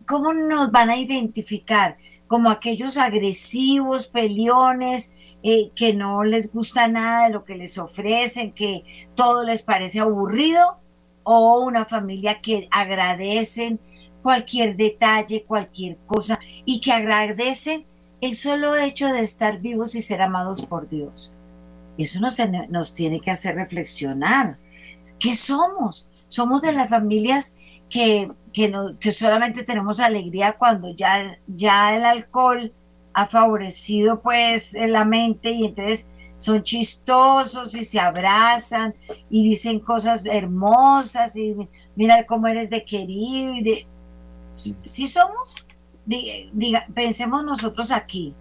¿Cómo 0.08 0.34
nos 0.34 0.72
van 0.72 0.90
a 0.90 0.98
identificar? 0.98 1.98
Como 2.28 2.50
aquellos 2.50 2.98
agresivos, 2.98 4.08
peleones, 4.08 5.14
eh, 5.44 5.72
que 5.76 5.94
no 5.94 6.24
les 6.24 6.52
gusta 6.52 6.88
nada 6.88 7.26
de 7.26 7.34
lo 7.34 7.44
que 7.44 7.56
les 7.56 7.78
ofrecen, 7.78 8.52
que 8.52 8.84
todo 9.16 9.44
les 9.44 9.62
parece 9.64 10.00
aburrido, 10.00 10.80
o 11.24 11.60
una 11.60 11.86
familia 11.86 12.42
que 12.42 12.68
agradecen 12.72 13.80
cualquier 14.22 14.76
detalle, 14.76 15.44
cualquier 15.44 15.98
cosa, 16.06 16.40
y 16.66 16.82
que 16.82 16.92
agradecen 16.92 17.86
el 18.22 18.34
solo 18.34 18.76
hecho 18.76 19.12
de 19.12 19.20
estar 19.20 19.60
vivos 19.60 19.96
y 19.96 20.02
ser 20.02 20.22
amados 20.22 20.66
por 20.66 20.88
Dios. 20.88 21.36
Eso 21.98 22.20
nos, 22.20 22.38
nos 22.70 22.94
tiene 22.94 23.20
que 23.20 23.32
hacer 23.32 23.56
reflexionar. 23.56 24.58
¿Qué 25.20 25.36
somos? 25.36 26.08
Somos 26.28 26.62
de 26.62 26.74
las 26.74 26.90
familias 26.90 27.56
que, 27.90 28.32
que, 28.56 28.74
que 29.02 29.12
solamente 29.12 29.64
tenemos 29.64 30.00
alegría 30.00 30.54
cuando 30.54 30.90
ya, 30.96 31.38
ya 31.46 31.94
el 31.94 32.06
alcohol 32.06 32.74
ha 33.14 33.28
favorecido 33.28 34.22
pues 34.22 34.74
la 34.74 35.04
mente 35.04 35.52
y 35.52 35.66
entonces 35.66 36.08
son 36.38 36.64
chistosos 36.64 37.76
y 37.76 37.84
se 37.84 38.00
abrazan 38.00 38.96
y 39.30 39.44
dicen 39.44 39.82
cosas 39.82 40.26
hermosas 40.26 41.36
y 41.36 41.68
mira 41.98 42.26
cómo 42.26 42.48
eres 42.48 42.70
de 42.70 42.86
querido 42.86 43.56
y 43.56 43.62
de... 43.62 43.88
¿Sí 44.56 45.06
somos? 45.08 45.68
Diga, 46.06 46.88
pensemos 46.94 47.44
nosotros 47.44 47.92
aquí. 47.92 48.34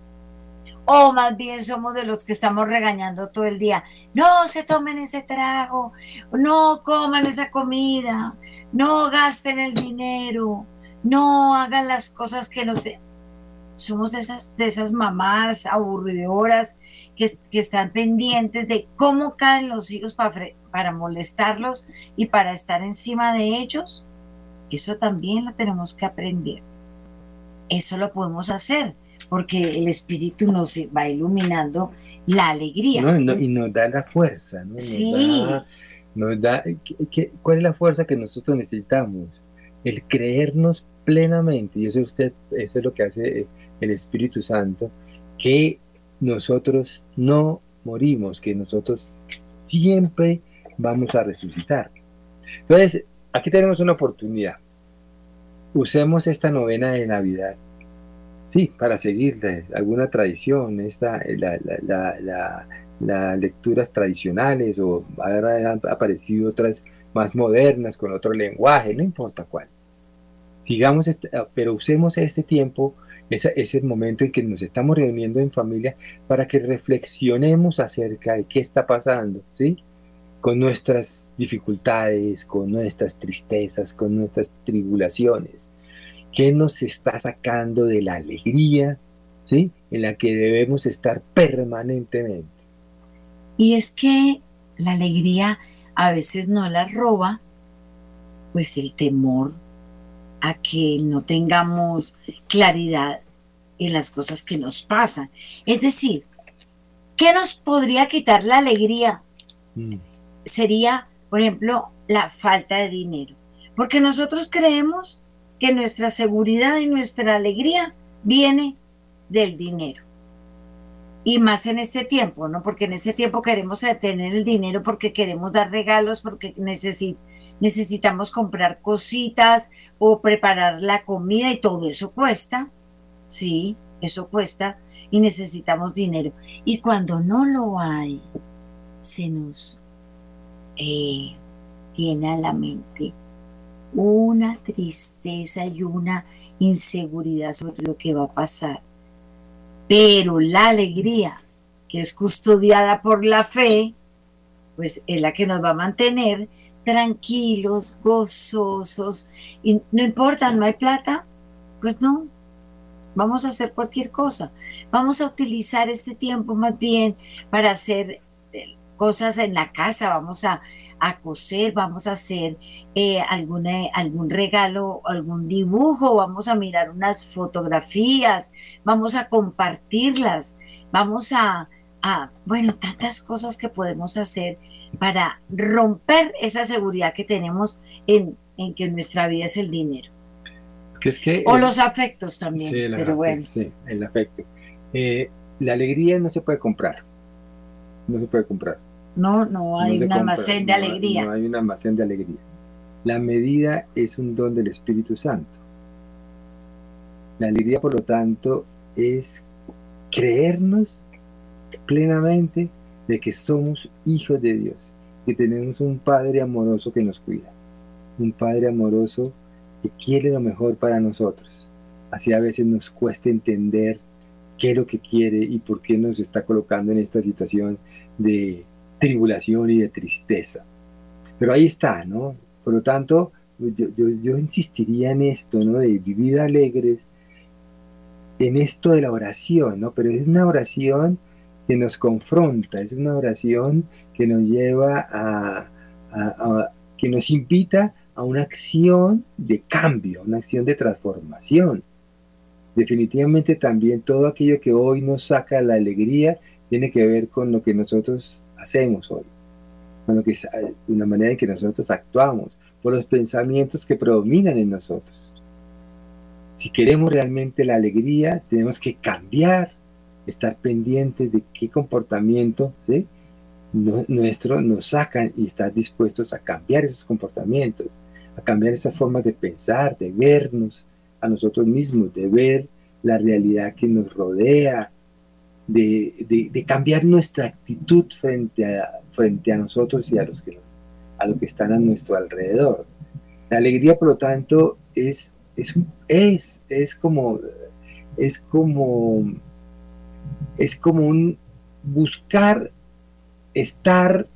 O 0.87 1.13
más 1.13 1.37
bien 1.37 1.65
somos 1.65 1.95
de 1.95 2.05
los 2.05 2.25
que 2.25 2.33
estamos 2.33 2.69
regañando 2.69 3.29
todo 3.29 3.45
el 3.45 3.59
día. 3.59 3.85
No 4.13 4.47
se 4.47 4.65
tomen 4.65 4.99
ese 4.99 5.23
trago, 5.23 5.93
no 6.33 6.83
coman 6.83 7.27
esa 7.27 7.51
comida, 7.51 8.35
no 8.73 9.11
gasten 9.11 9.59
el 9.61 9.73
dinero, 9.73 10.67
no 11.03 11.55
hagan 11.55 11.89
las 11.89 12.11
cosas 12.11 12.51
que 12.51 12.67
no 12.67 12.75
se 12.75 13.01
somos 13.77 14.13
de 14.13 14.21
esas, 14.21 14.57
de 14.57 14.67
esas 14.67 14.93
mamás 14.93 15.67
aburridoras 15.67 16.79
que, 17.17 17.29
que 17.51 17.59
están 17.59 17.91
pendientes 17.91 18.69
de 18.69 18.87
cómo 18.97 19.37
caen 19.37 19.69
los 19.69 19.91
hijos 19.91 20.15
para, 20.15 20.49
para 20.71 20.93
molestarlos 20.93 21.89
y 22.17 22.27
para 22.27 22.53
estar 22.53 22.83
encima 22.83 23.33
de 23.33 23.45
ellos. 23.59 24.07
Eso 24.71 24.97
también 24.97 25.45
lo 25.45 25.55
tenemos 25.55 25.95
que 25.95 26.07
aprender. 26.07 26.63
Eso 27.69 27.97
lo 27.97 28.13
podemos 28.13 28.51
hacer 28.51 28.95
porque 29.35 29.79
el 29.79 29.89
Espíritu 29.89 30.53
nos 30.53 30.79
va 30.97 31.09
iluminando 31.09 31.91
la 32.25 32.51
alegría. 32.51 33.01
y 33.19 33.49
nos 33.49 33.73
da 33.73 33.89
la 33.89 34.05
fuerza. 34.05 34.65
¿no? 34.65 34.79
sí. 34.79 35.45
nos 36.15 36.41
da, 36.41 36.63
¿Cuál 37.43 37.57
es 37.57 37.63
la 37.65 37.73
fuerza 37.73 38.05
que 38.05 38.15
nosotros 38.15 38.57
necesitamos? 38.57 39.43
El 39.83 40.05
creernos 40.05 40.87
plenamente, 41.05 41.81
y 41.81 41.87
eso, 41.87 42.03
usted, 42.03 42.33
eso 42.53 42.79
es 42.79 42.85
lo 42.85 42.95
que 42.95 43.03
hace 43.03 43.49
el 43.81 43.91
Espíritu 43.91 44.41
Santo, 44.41 44.93
que 45.37 45.81
nosotros 46.21 47.03
no 47.17 47.61
morimos, 47.83 48.41
que 48.41 48.55
nosotros 48.55 49.09
siempre 49.65 50.43
vamos 50.79 51.13
a 51.17 51.25
resucitar. 51.25 51.91
Entonces, 52.61 53.05
aquí 53.33 53.51
tenemos 53.51 53.81
una 53.81 53.95
oportunidad. 53.95 54.59
Usemos 55.75 56.29
esta 56.29 56.53
novena 56.53 56.93
de 56.93 57.05
Navidad, 57.09 57.57
sí, 58.49 58.73
para 58.79 58.97
seguir 58.97 59.67
alguna 59.75 60.09
tradición, 60.11 60.81
esta, 60.81 61.21
las 63.01 63.39
lecturas 63.39 63.93
tradicionales 63.93 64.79
o 64.79 65.05
ahora 65.19 65.73
han 65.73 65.81
aparecido 65.89 66.51
otras 66.51 66.85
más 67.15 67.35
modernas 67.35 67.97
con 67.97 68.13
otro 68.13 68.33
lenguaje, 68.33 68.95
no 68.95 69.03
importa 69.03 69.45
cuál. 69.45 69.69
Sigamos, 70.63 71.09
este, 71.09 71.29
ah, 71.37 71.47
pero 71.55 71.75
usemos 71.75 72.19
este 72.19 72.43
tiempo, 72.43 72.95
ese, 73.31 73.53
ese 73.57 73.81
momento 73.83 74.25
en 74.25 74.33
que 74.33 74.43
nos 74.43 74.63
estamos 74.63 74.97
reuniendo 74.97 75.41
en 75.41 75.51
familia 75.51 75.97
para 76.27 76.47
que 76.47 76.59
reflexionemos 76.59 77.81
acerca 77.81 78.35
de 78.35 78.45
qué 78.45 78.61
está 78.61 78.87
pasando, 78.87 79.43
¿sí? 79.53 79.77
Con 80.41 80.59
nuestras 80.59 81.33
dificultades, 81.37 82.45
con 82.45 82.71
nuestras 82.71 83.19
tristezas, 83.19 83.95
con 83.95 84.17
nuestras 84.17 84.53
tribulaciones. 84.65 85.69
¿Qué 86.35 86.53
nos 86.53 86.83
está 86.83 87.19
sacando 87.19 87.85
de 87.85 88.03
la 88.03 88.15
alegría, 88.15 88.99
¿sí? 89.45 89.71
En 89.91 90.03
la 90.03 90.15
que 90.15 90.35
debemos 90.35 90.87
estar 90.87 91.23
permanentemente. 91.23 92.49
Y 93.57 93.75
es 93.75 93.93
que 93.93 94.41
la 94.77 94.93
alegría 94.93 95.59
a 95.95 96.13
veces 96.13 96.49
no 96.49 96.69
la 96.69 96.89
roba, 96.89 97.41
pues 98.53 98.77
el 98.79 98.95
temor 98.95 99.55
a 100.41 100.55
que 100.55 100.99
no 101.03 101.23
tengamos 101.23 102.19
claridad 102.49 103.21
en 103.79 103.93
las 103.93 104.11
cosas 104.11 104.43
que 104.43 104.59
nos 104.59 104.83
pasan. 104.83 105.31
Es 105.67 105.81
decir, 105.81 106.25
¿qué 107.17 107.33
nos 107.33 107.55
podría 107.55 108.09
quitar 108.09 108.45
la 108.45 108.59
alegría? 108.59 109.23
Mm. 109.75 109.97
Sería, 110.45 111.09
por 111.31 111.41
ejemplo, 111.41 111.89
la 112.09 112.31
falta 112.31 112.77
de 112.77 112.91
dinero. 112.91 113.35
Porque 113.77 114.01
nosotros 114.01 114.49
creemos 114.51 115.24
que 115.65 115.73
nuestra 115.73 116.11
seguridad 116.11 116.77
y 116.77 116.87
nuestra 116.87 117.37
alegría 117.37 117.95
viene 118.23 118.77
del 119.31 119.57
dinero. 119.57 120.03
Y 121.25 121.39
más 121.39 121.65
en 121.65 121.79
este 121.79 122.05
tiempo, 122.05 122.49
¿no? 122.49 122.63
Porque 122.63 122.85
en 122.85 122.93
este 122.93 123.15
tiempo 123.15 123.41
queremos 123.41 123.81
tener 123.99 124.35
el 124.35 124.45
dinero 124.45 124.83
porque 124.83 125.15
queremos 125.15 125.53
dar 125.53 125.71
regalos, 125.71 126.21
porque 126.21 126.55
necesitamos 126.59 128.31
comprar 128.31 128.83
cositas 128.83 129.71
o 129.99 130.21
preparar 130.21 130.83
la 130.83 131.03
comida 131.03 131.51
y 131.51 131.57
todo 131.57 131.89
eso 131.89 132.11
cuesta. 132.11 132.69
Sí, 133.25 133.75
eso 134.03 134.29
cuesta 134.29 134.79
y 135.11 135.19
necesitamos 135.21 135.95
dinero. 135.95 136.33
Y 136.67 136.81
cuando 136.81 137.21
no 137.21 137.47
lo 137.47 137.79
hay, 137.79 138.21
se 139.01 139.31
nos 139.31 139.81
eh, 140.77 141.35
viene 141.97 142.35
a 142.35 142.37
la 142.37 142.53
mente 142.53 143.15
una 143.95 144.59
tristeza 144.59 145.65
y 145.65 145.83
una 145.83 146.25
inseguridad 146.59 147.53
sobre 147.53 147.83
lo 147.83 147.97
que 147.97 148.15
va 148.15 148.25
a 148.25 148.33
pasar. 148.33 148.81
Pero 149.89 150.41
la 150.41 150.69
alegría, 150.69 151.43
que 151.89 152.01
es 152.01 152.15
custodiada 152.15 153.03
por 153.03 153.25
la 153.25 153.45
fe, 153.45 153.95
pues 154.77 155.03
es 155.07 155.21
la 155.21 155.33
que 155.33 155.47
nos 155.47 155.63
va 155.63 155.71
a 155.71 155.75
mantener 155.75 156.49
tranquilos, 156.85 157.99
gozosos. 158.03 159.31
Y 159.63 159.81
no 159.93 160.03
importa, 160.03 160.53
no 160.53 160.65
hay 160.65 160.75
plata, 160.75 161.25
pues 161.81 162.01
no, 162.01 162.27
vamos 163.15 163.45
a 163.45 163.49
hacer 163.49 163.73
cualquier 163.73 164.11
cosa. 164.11 164.53
Vamos 164.91 165.21
a 165.21 165.27
utilizar 165.27 165.89
este 165.89 166.15
tiempo 166.15 166.55
más 166.55 166.79
bien 166.79 167.17
para 167.51 167.71
hacer 167.71 168.21
eh, 168.53 168.77
cosas 168.97 169.39
en 169.39 169.55
la 169.55 169.73
casa, 169.73 170.09
vamos 170.09 170.45
a, 170.45 170.63
a 171.05 171.19
coser, 171.19 171.73
vamos 171.73 172.07
a 172.07 172.13
hacer 172.13 172.57
eh, 172.95 173.21
alguna, 173.21 173.89
algún 173.93 174.31
regalo, 174.31 175.03
algún 175.05 175.49
dibujo, 175.49 176.15
vamos 176.15 176.49
a 176.49 176.55
mirar 176.55 176.91
unas 176.91 177.27
fotografías, 177.27 178.53
vamos 178.85 179.15
a 179.15 179.29
compartirlas, 179.29 180.59
vamos 180.91 181.33
a, 181.33 181.69
bueno, 182.47 182.73
tantas 182.73 183.23
cosas 183.23 183.59
que 183.59 183.69
podemos 183.69 184.17
hacer 184.17 184.57
para 184.99 185.43
romper 185.51 186.33
esa 186.41 186.65
seguridad 186.65 187.13
que 187.13 187.25
tenemos 187.25 187.83
en, 188.07 188.39
que 188.75 188.89
nuestra 188.89 189.29
vida 189.29 189.45
es 189.45 189.59
el 189.59 189.71
dinero. 189.71 190.11
o 191.45 191.59
los 191.59 191.79
afectos 191.79 192.39
también, 192.39 192.71
sí, 192.71 192.81
pero 192.97 193.15
bueno. 193.15 193.43
Sí, 193.43 193.71
el 193.87 194.03
afecto. 194.03 194.43
Eh, 194.95 195.31
la 195.61 195.75
alegría 195.75 196.19
no 196.19 196.31
se 196.31 196.41
puede 196.41 196.59
comprar. 196.59 197.03
No 198.09 198.19
se 198.21 198.27
puede 198.27 198.47
comprar. 198.47 198.79
No, 199.17 199.45
no 199.45 199.81
hay 199.81 200.03
un 200.03 200.13
almacén 200.13 200.67
de 200.67 200.73
alegría. 200.73 201.25
no 201.25 201.33
hay 201.33 201.47
un 201.47 201.55
almacén 201.55 201.97
de 201.97 202.03
alegría. 202.03 202.37
La 203.05 203.19
medida 203.19 203.87
es 203.95 204.19
un 204.19 204.35
don 204.35 204.55
del 204.55 204.69
Espíritu 204.69 205.17
Santo. 205.17 205.59
La 207.39 207.49
alegría, 207.49 207.81
por 207.81 207.93
lo 207.93 208.01
tanto, 208.01 208.65
es 208.97 209.45
creernos 210.11 210.99
plenamente 211.87 212.71
de 213.09 213.21
que 213.21 213.33
somos 213.33 213.91
hijos 214.05 214.41
de 214.41 214.55
Dios, 214.55 214.91
que 215.27 215.35
tenemos 215.35 215.81
un 215.81 215.99
Padre 215.99 216.41
amoroso 216.41 216.93
que 216.93 217.03
nos 217.03 217.21
cuida, 217.21 217.51
un 218.19 218.33
Padre 218.33 218.69
amoroso 218.69 219.33
que 219.83 219.91
quiere 219.91 220.31
lo 220.31 220.41
mejor 220.41 220.77
para 220.77 221.01
nosotros. 221.01 221.69
Así 222.11 222.33
a 222.33 222.41
veces 222.41 222.65
nos 222.65 222.91
cuesta 222.91 223.29
entender 223.29 224.01
qué 224.57 224.71
es 224.71 224.77
lo 224.77 224.87
que 224.87 224.99
quiere 224.99 225.39
y 225.39 225.59
por 225.59 225.83
qué 225.83 225.99
nos 225.99 226.21
está 226.21 226.45
colocando 226.45 226.93
en 226.93 226.99
esta 226.99 227.21
situación 227.21 227.79
de 228.17 228.65
tribulación 229.05 229.69
y 229.71 229.81
de 229.81 229.89
tristeza. 229.89 230.65
Pero 231.39 231.53
ahí 231.53 231.67
está, 231.67 232.05
¿no? 232.05 232.37
Por 232.63 232.73
lo 232.73 232.83
tanto, 232.83 233.33
yo, 233.59 234.39
insistiría 234.39 235.11
en 235.11 235.23
esto, 235.23 235.63
¿no? 235.63 235.79
De 235.79 235.99
vivir 235.99 236.41
alegres, 236.41 237.07
en 238.39 238.57
esto 238.57 238.93
de 238.93 239.03
la 239.03 239.13
oración, 239.13 239.81
¿no? 239.81 239.93
Pero 239.93 240.11
es 240.11 240.27
una 240.27 240.47
oración 240.47 241.19
que 241.69 241.77
nos 241.77 241.99
confronta, 241.99 242.81
es 242.81 242.93
una 242.93 243.17
oración 243.17 243.85
que 244.15 244.27
nos 244.27 244.43
lleva 244.43 245.07
a, 245.11 246.71
que 246.97 247.09
nos 247.09 247.31
invita 247.31 247.95
a 248.15 248.23
una 248.23 248.43
acción 248.43 249.25
de 249.37 249.61
cambio, 249.69 250.23
una 250.23 250.39
acción 250.39 250.65
de 250.65 250.75
transformación. 250.75 251.83
Definitivamente 252.75 253.57
también 253.57 254.01
todo 254.01 254.27
aquello 254.27 254.61
que 254.61 254.73
hoy 254.73 255.03
nos 255.03 255.27
saca 255.27 255.61
la 255.61 255.75
alegría 255.75 256.39
tiene 256.71 256.91
que 256.91 257.07
ver 257.07 257.29
con 257.29 257.53
lo 257.53 257.63
que 257.63 257.75
nosotros 257.75 258.41
hacemos 258.59 259.11
hoy 259.11 259.25
con 260.07 260.23
que 260.23 260.33
es 260.33 260.47
una 260.89 261.07
manera 261.07 261.33
en 261.33 261.37
que 261.37 261.47
nosotros 261.47 261.91
actuamos, 261.91 262.57
por 262.83 262.95
los 262.95 263.07
pensamientos 263.07 263.87
que 263.87 263.97
predominan 263.97 264.59
en 264.59 264.71
nosotros. 264.71 265.33
Si 266.55 266.71
queremos 266.71 267.11
realmente 267.11 267.65
la 267.65 267.77
alegría, 267.77 268.43
tenemos 268.49 268.79
que 268.79 268.95
cambiar, 268.95 269.73
estar 270.27 270.57
pendientes 270.57 271.33
de 271.33 271.43
qué 271.53 271.69
comportamiento 271.69 272.73
nuestro 273.73 274.61
nos 274.61 274.87
sacan 274.87 275.33
y 275.37 275.47
estar 275.47 275.73
dispuestos 275.73 276.33
a 276.33 276.39
cambiar 276.39 276.85
esos 276.85 277.05
comportamientos, 277.05 277.87
a 278.37 278.41
cambiar 278.43 278.75
esa 278.75 278.93
forma 278.93 279.21
de 279.21 279.33
pensar, 279.33 279.97
de 279.99 280.13
vernos 280.13 280.87
a 281.21 281.29
nosotros 281.29 281.67
mismos, 281.67 282.13
de 282.15 282.29
ver 282.29 282.69
la 283.03 283.19
realidad 283.19 283.75
que 283.75 283.89
nos 283.89 284.13
rodea, 284.13 284.91
de, 285.67 286.65
cambiar 286.67 287.05
nuestra 287.05 287.47
actitud 287.47 288.07
frente 288.21 288.79
a, 288.79 289.01
frente 289.13 289.53
a 289.53 289.57
nosotros 289.57 290.11
y 290.13 290.19
a 290.19 290.25
los 290.25 290.43
que 290.43 290.59
a 291.19 291.27
lo 291.27 291.39
que 291.39 291.47
están 291.47 291.73
a 291.73 291.79
nuestro 291.79 292.17
alrededor. 292.17 292.87
La 293.49 293.59
alegría, 293.59 293.97
por 293.97 294.09
lo 294.09 294.17
tanto, 294.17 294.79
es, 294.95 295.33
es, 295.57 295.75
es, 296.09 296.63
es 296.69 296.97
como 296.97 297.39
es 298.17 298.39
como 298.39 299.33
es 300.59 300.77
como 300.77 301.07
un 301.07 301.39
buscar 301.83 302.71
estar 303.53 304.27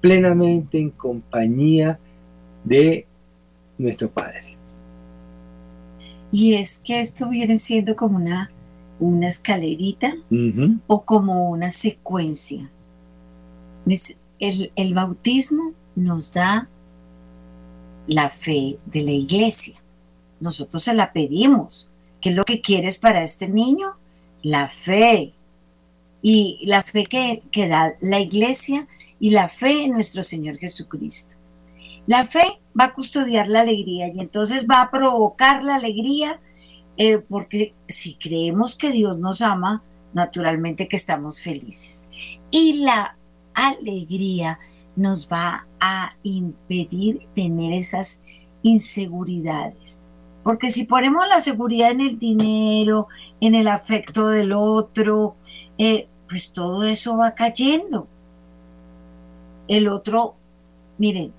plenamente 0.00 0.78
en 0.78 0.90
compañía 0.90 1.98
de 2.64 3.06
nuestro 3.78 4.10
Padre. 4.10 4.56
Y 6.32 6.54
es 6.54 6.78
que 6.78 7.00
esto 7.00 7.28
viene 7.28 7.56
siendo 7.56 7.96
como 7.96 8.16
una 8.16 8.50
una 9.00 9.28
escalerita 9.28 10.14
o 10.86 11.04
como 11.04 11.50
una 11.50 11.70
secuencia. 11.70 12.70
El, 14.38 14.72
el 14.76 14.94
bautismo 14.94 15.72
nos 15.96 16.32
da 16.32 16.68
la 18.06 18.28
fe 18.28 18.78
de 18.86 19.00
la 19.02 19.10
iglesia. 19.10 19.82
Nosotros 20.38 20.84
se 20.84 20.94
la 20.94 21.12
pedimos. 21.12 21.90
¿Qué 22.20 22.30
es 22.30 22.36
lo 22.36 22.44
que 22.44 22.60
quieres 22.60 22.98
para 22.98 23.22
este 23.22 23.48
niño? 23.48 23.96
La 24.42 24.68
fe. 24.68 25.32
Y 26.22 26.60
la 26.66 26.82
fe 26.82 27.06
que, 27.06 27.42
que 27.50 27.68
da 27.68 27.94
la 28.00 28.20
iglesia 28.20 28.86
y 29.18 29.30
la 29.30 29.48
fe 29.48 29.84
en 29.84 29.92
nuestro 29.92 30.22
Señor 30.22 30.58
Jesucristo. 30.58 31.34
La 32.06 32.24
fe 32.24 32.60
va 32.78 32.86
a 32.86 32.94
custodiar 32.94 33.48
la 33.48 33.60
alegría 33.60 34.08
y 34.08 34.20
entonces 34.20 34.66
va 34.68 34.82
a 34.82 34.90
provocar 34.90 35.62
la 35.62 35.76
alegría 35.76 36.40
eh, 37.02 37.16
porque 37.16 37.72
si 37.88 38.16
creemos 38.16 38.76
que 38.76 38.92
Dios 38.92 39.18
nos 39.18 39.40
ama, 39.40 39.82
naturalmente 40.12 40.86
que 40.86 40.96
estamos 40.96 41.40
felices. 41.40 42.04
Y 42.50 42.82
la 42.82 43.16
alegría 43.54 44.58
nos 44.96 45.26
va 45.26 45.66
a 45.80 46.12
impedir 46.22 47.26
tener 47.34 47.72
esas 47.72 48.20
inseguridades. 48.62 50.08
Porque 50.42 50.68
si 50.68 50.84
ponemos 50.84 51.26
la 51.26 51.40
seguridad 51.40 51.90
en 51.90 52.02
el 52.02 52.18
dinero, 52.18 53.08
en 53.40 53.54
el 53.54 53.68
afecto 53.68 54.28
del 54.28 54.52
otro, 54.52 55.36
eh, 55.78 56.06
pues 56.28 56.52
todo 56.52 56.82
eso 56.82 57.16
va 57.16 57.34
cayendo. 57.34 58.08
El 59.68 59.88
otro, 59.88 60.34
miren, 60.98 61.32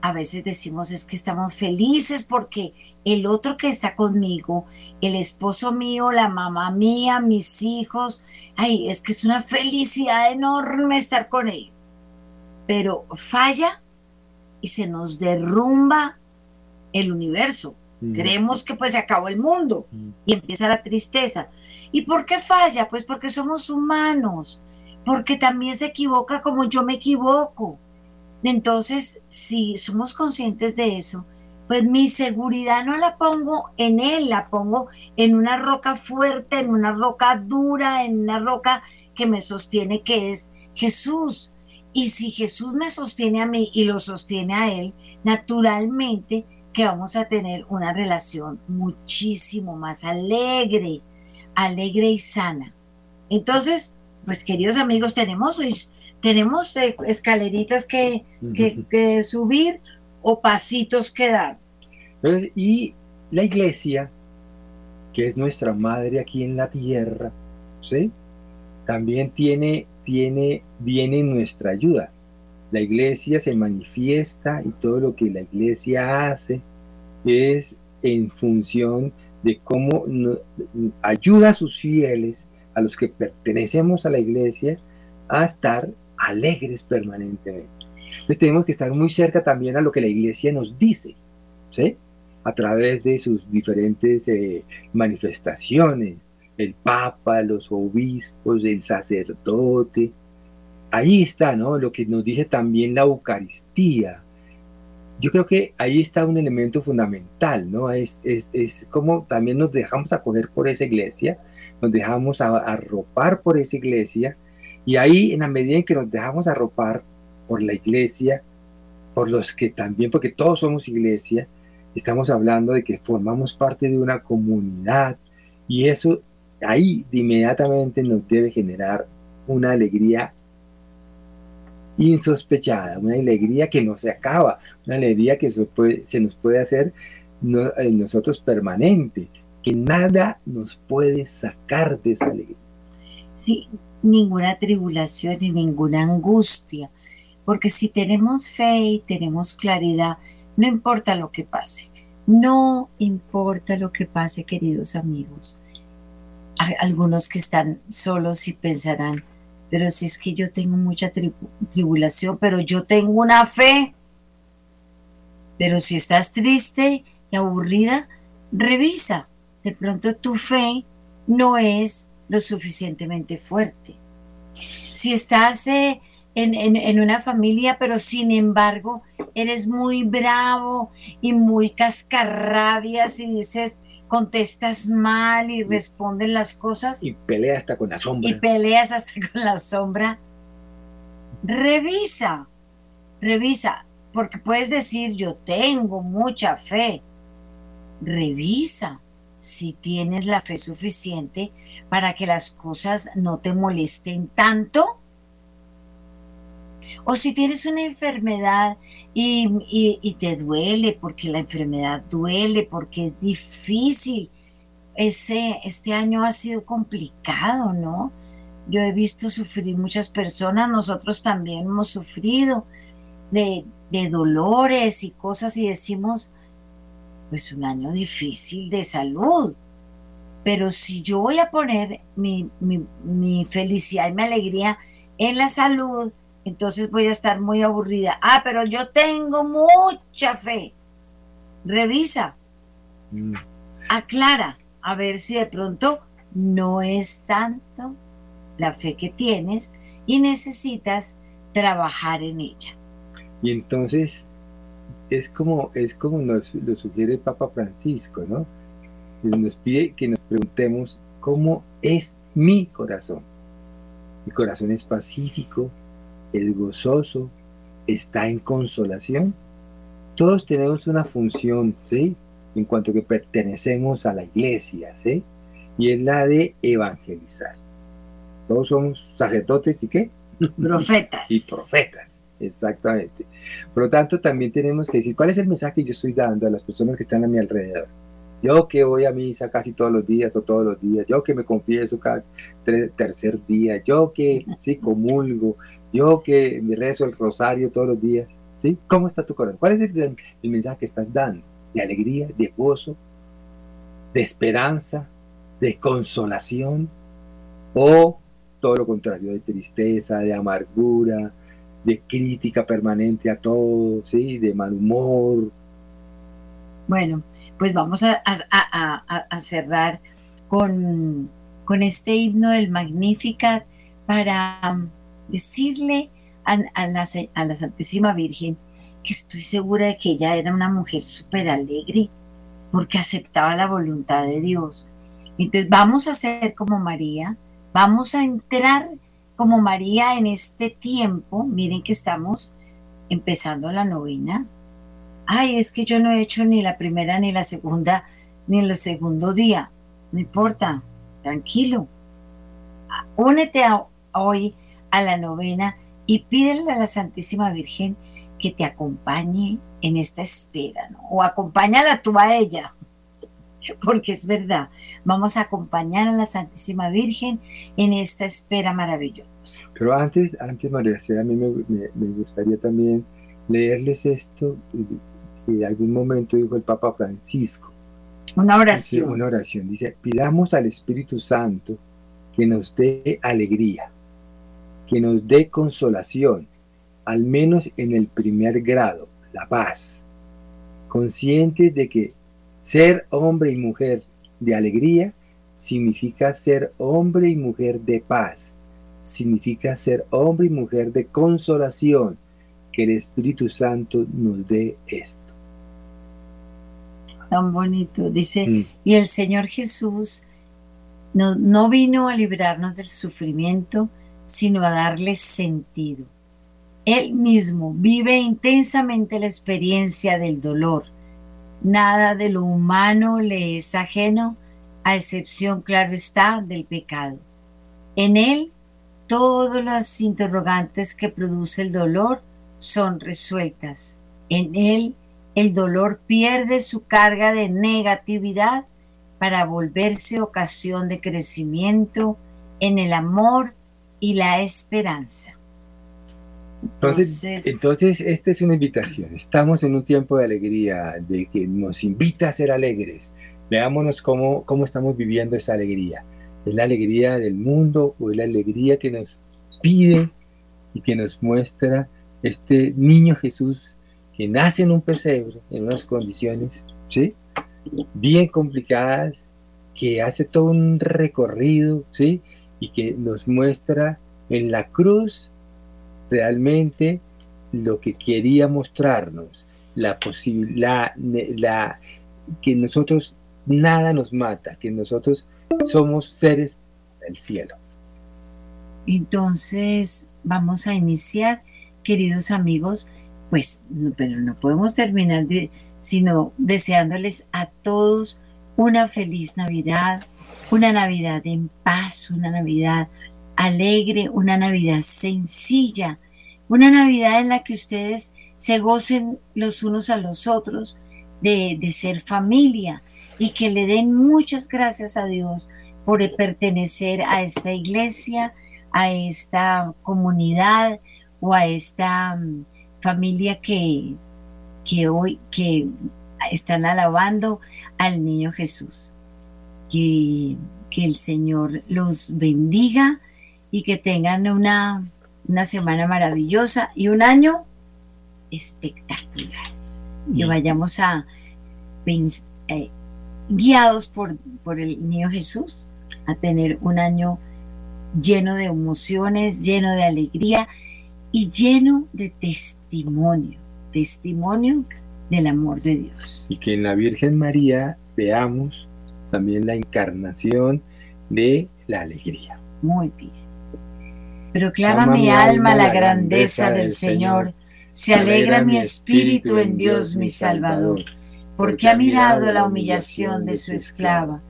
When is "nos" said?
14.86-15.18, 90.52-90.78, 102.06-102.24, 109.58-109.72, 111.80-111.90, 115.94-116.10, 128.02-128.26, 136.20-136.34, 140.44-140.76, 256.18-256.54, 259.22-259.56, 260.08-260.20, 382.46-382.74, 385.00-385.26, 404.12-404.46, 451.46-451.82, 458.90-459.22, 460.96-461.22, 472.92-473.28, 483.92-484.12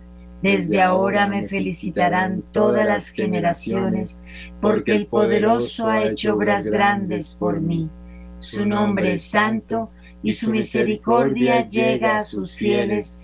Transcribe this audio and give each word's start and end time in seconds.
Desde 0.42 0.82
ahora 0.82 1.26
me 1.28 1.48
felicitarán 1.48 2.42
todas 2.52 2.86
las 2.86 3.08
generaciones, 3.08 4.22
porque 4.60 4.94
el 4.94 5.06
poderoso 5.06 5.88
ha 5.88 6.04
hecho 6.04 6.34
obras 6.34 6.68
grandes 6.68 7.34
por 7.34 7.62
mí. 7.62 7.88
Su 8.38 8.66
nombre 8.66 9.12
es 9.12 9.22
santo 9.22 9.90
y 10.22 10.32
su 10.32 10.50
misericordia 10.50 11.64
llega 11.64 12.18
a 12.18 12.24
sus 12.24 12.54
fieles 12.54 13.23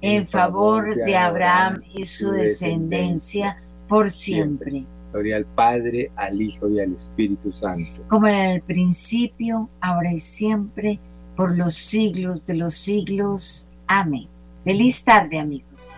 en 0.00 0.26
favor 0.26 0.94
de 0.94 1.16
Abraham 1.16 1.82
y 1.92 2.04
su 2.04 2.30
descendencia 2.30 3.62
por 3.88 4.10
siempre. 4.10 4.84
Gloria 5.12 5.36
al 5.36 5.46
Padre, 5.46 6.10
al 6.16 6.40
Hijo 6.40 6.68
y 6.68 6.80
al 6.80 6.94
Espíritu 6.94 7.50
Santo. 7.50 8.02
Como 8.08 8.26
en 8.26 8.34
el 8.34 8.60
principio, 8.62 9.70
ahora 9.80 10.12
y 10.12 10.18
siempre, 10.18 11.00
por 11.36 11.56
los 11.56 11.74
siglos 11.74 12.46
de 12.46 12.54
los 12.54 12.74
siglos. 12.74 13.70
Amén. 13.86 14.28
Feliz 14.64 15.04
tarde, 15.04 15.38
amigos. 15.38 15.94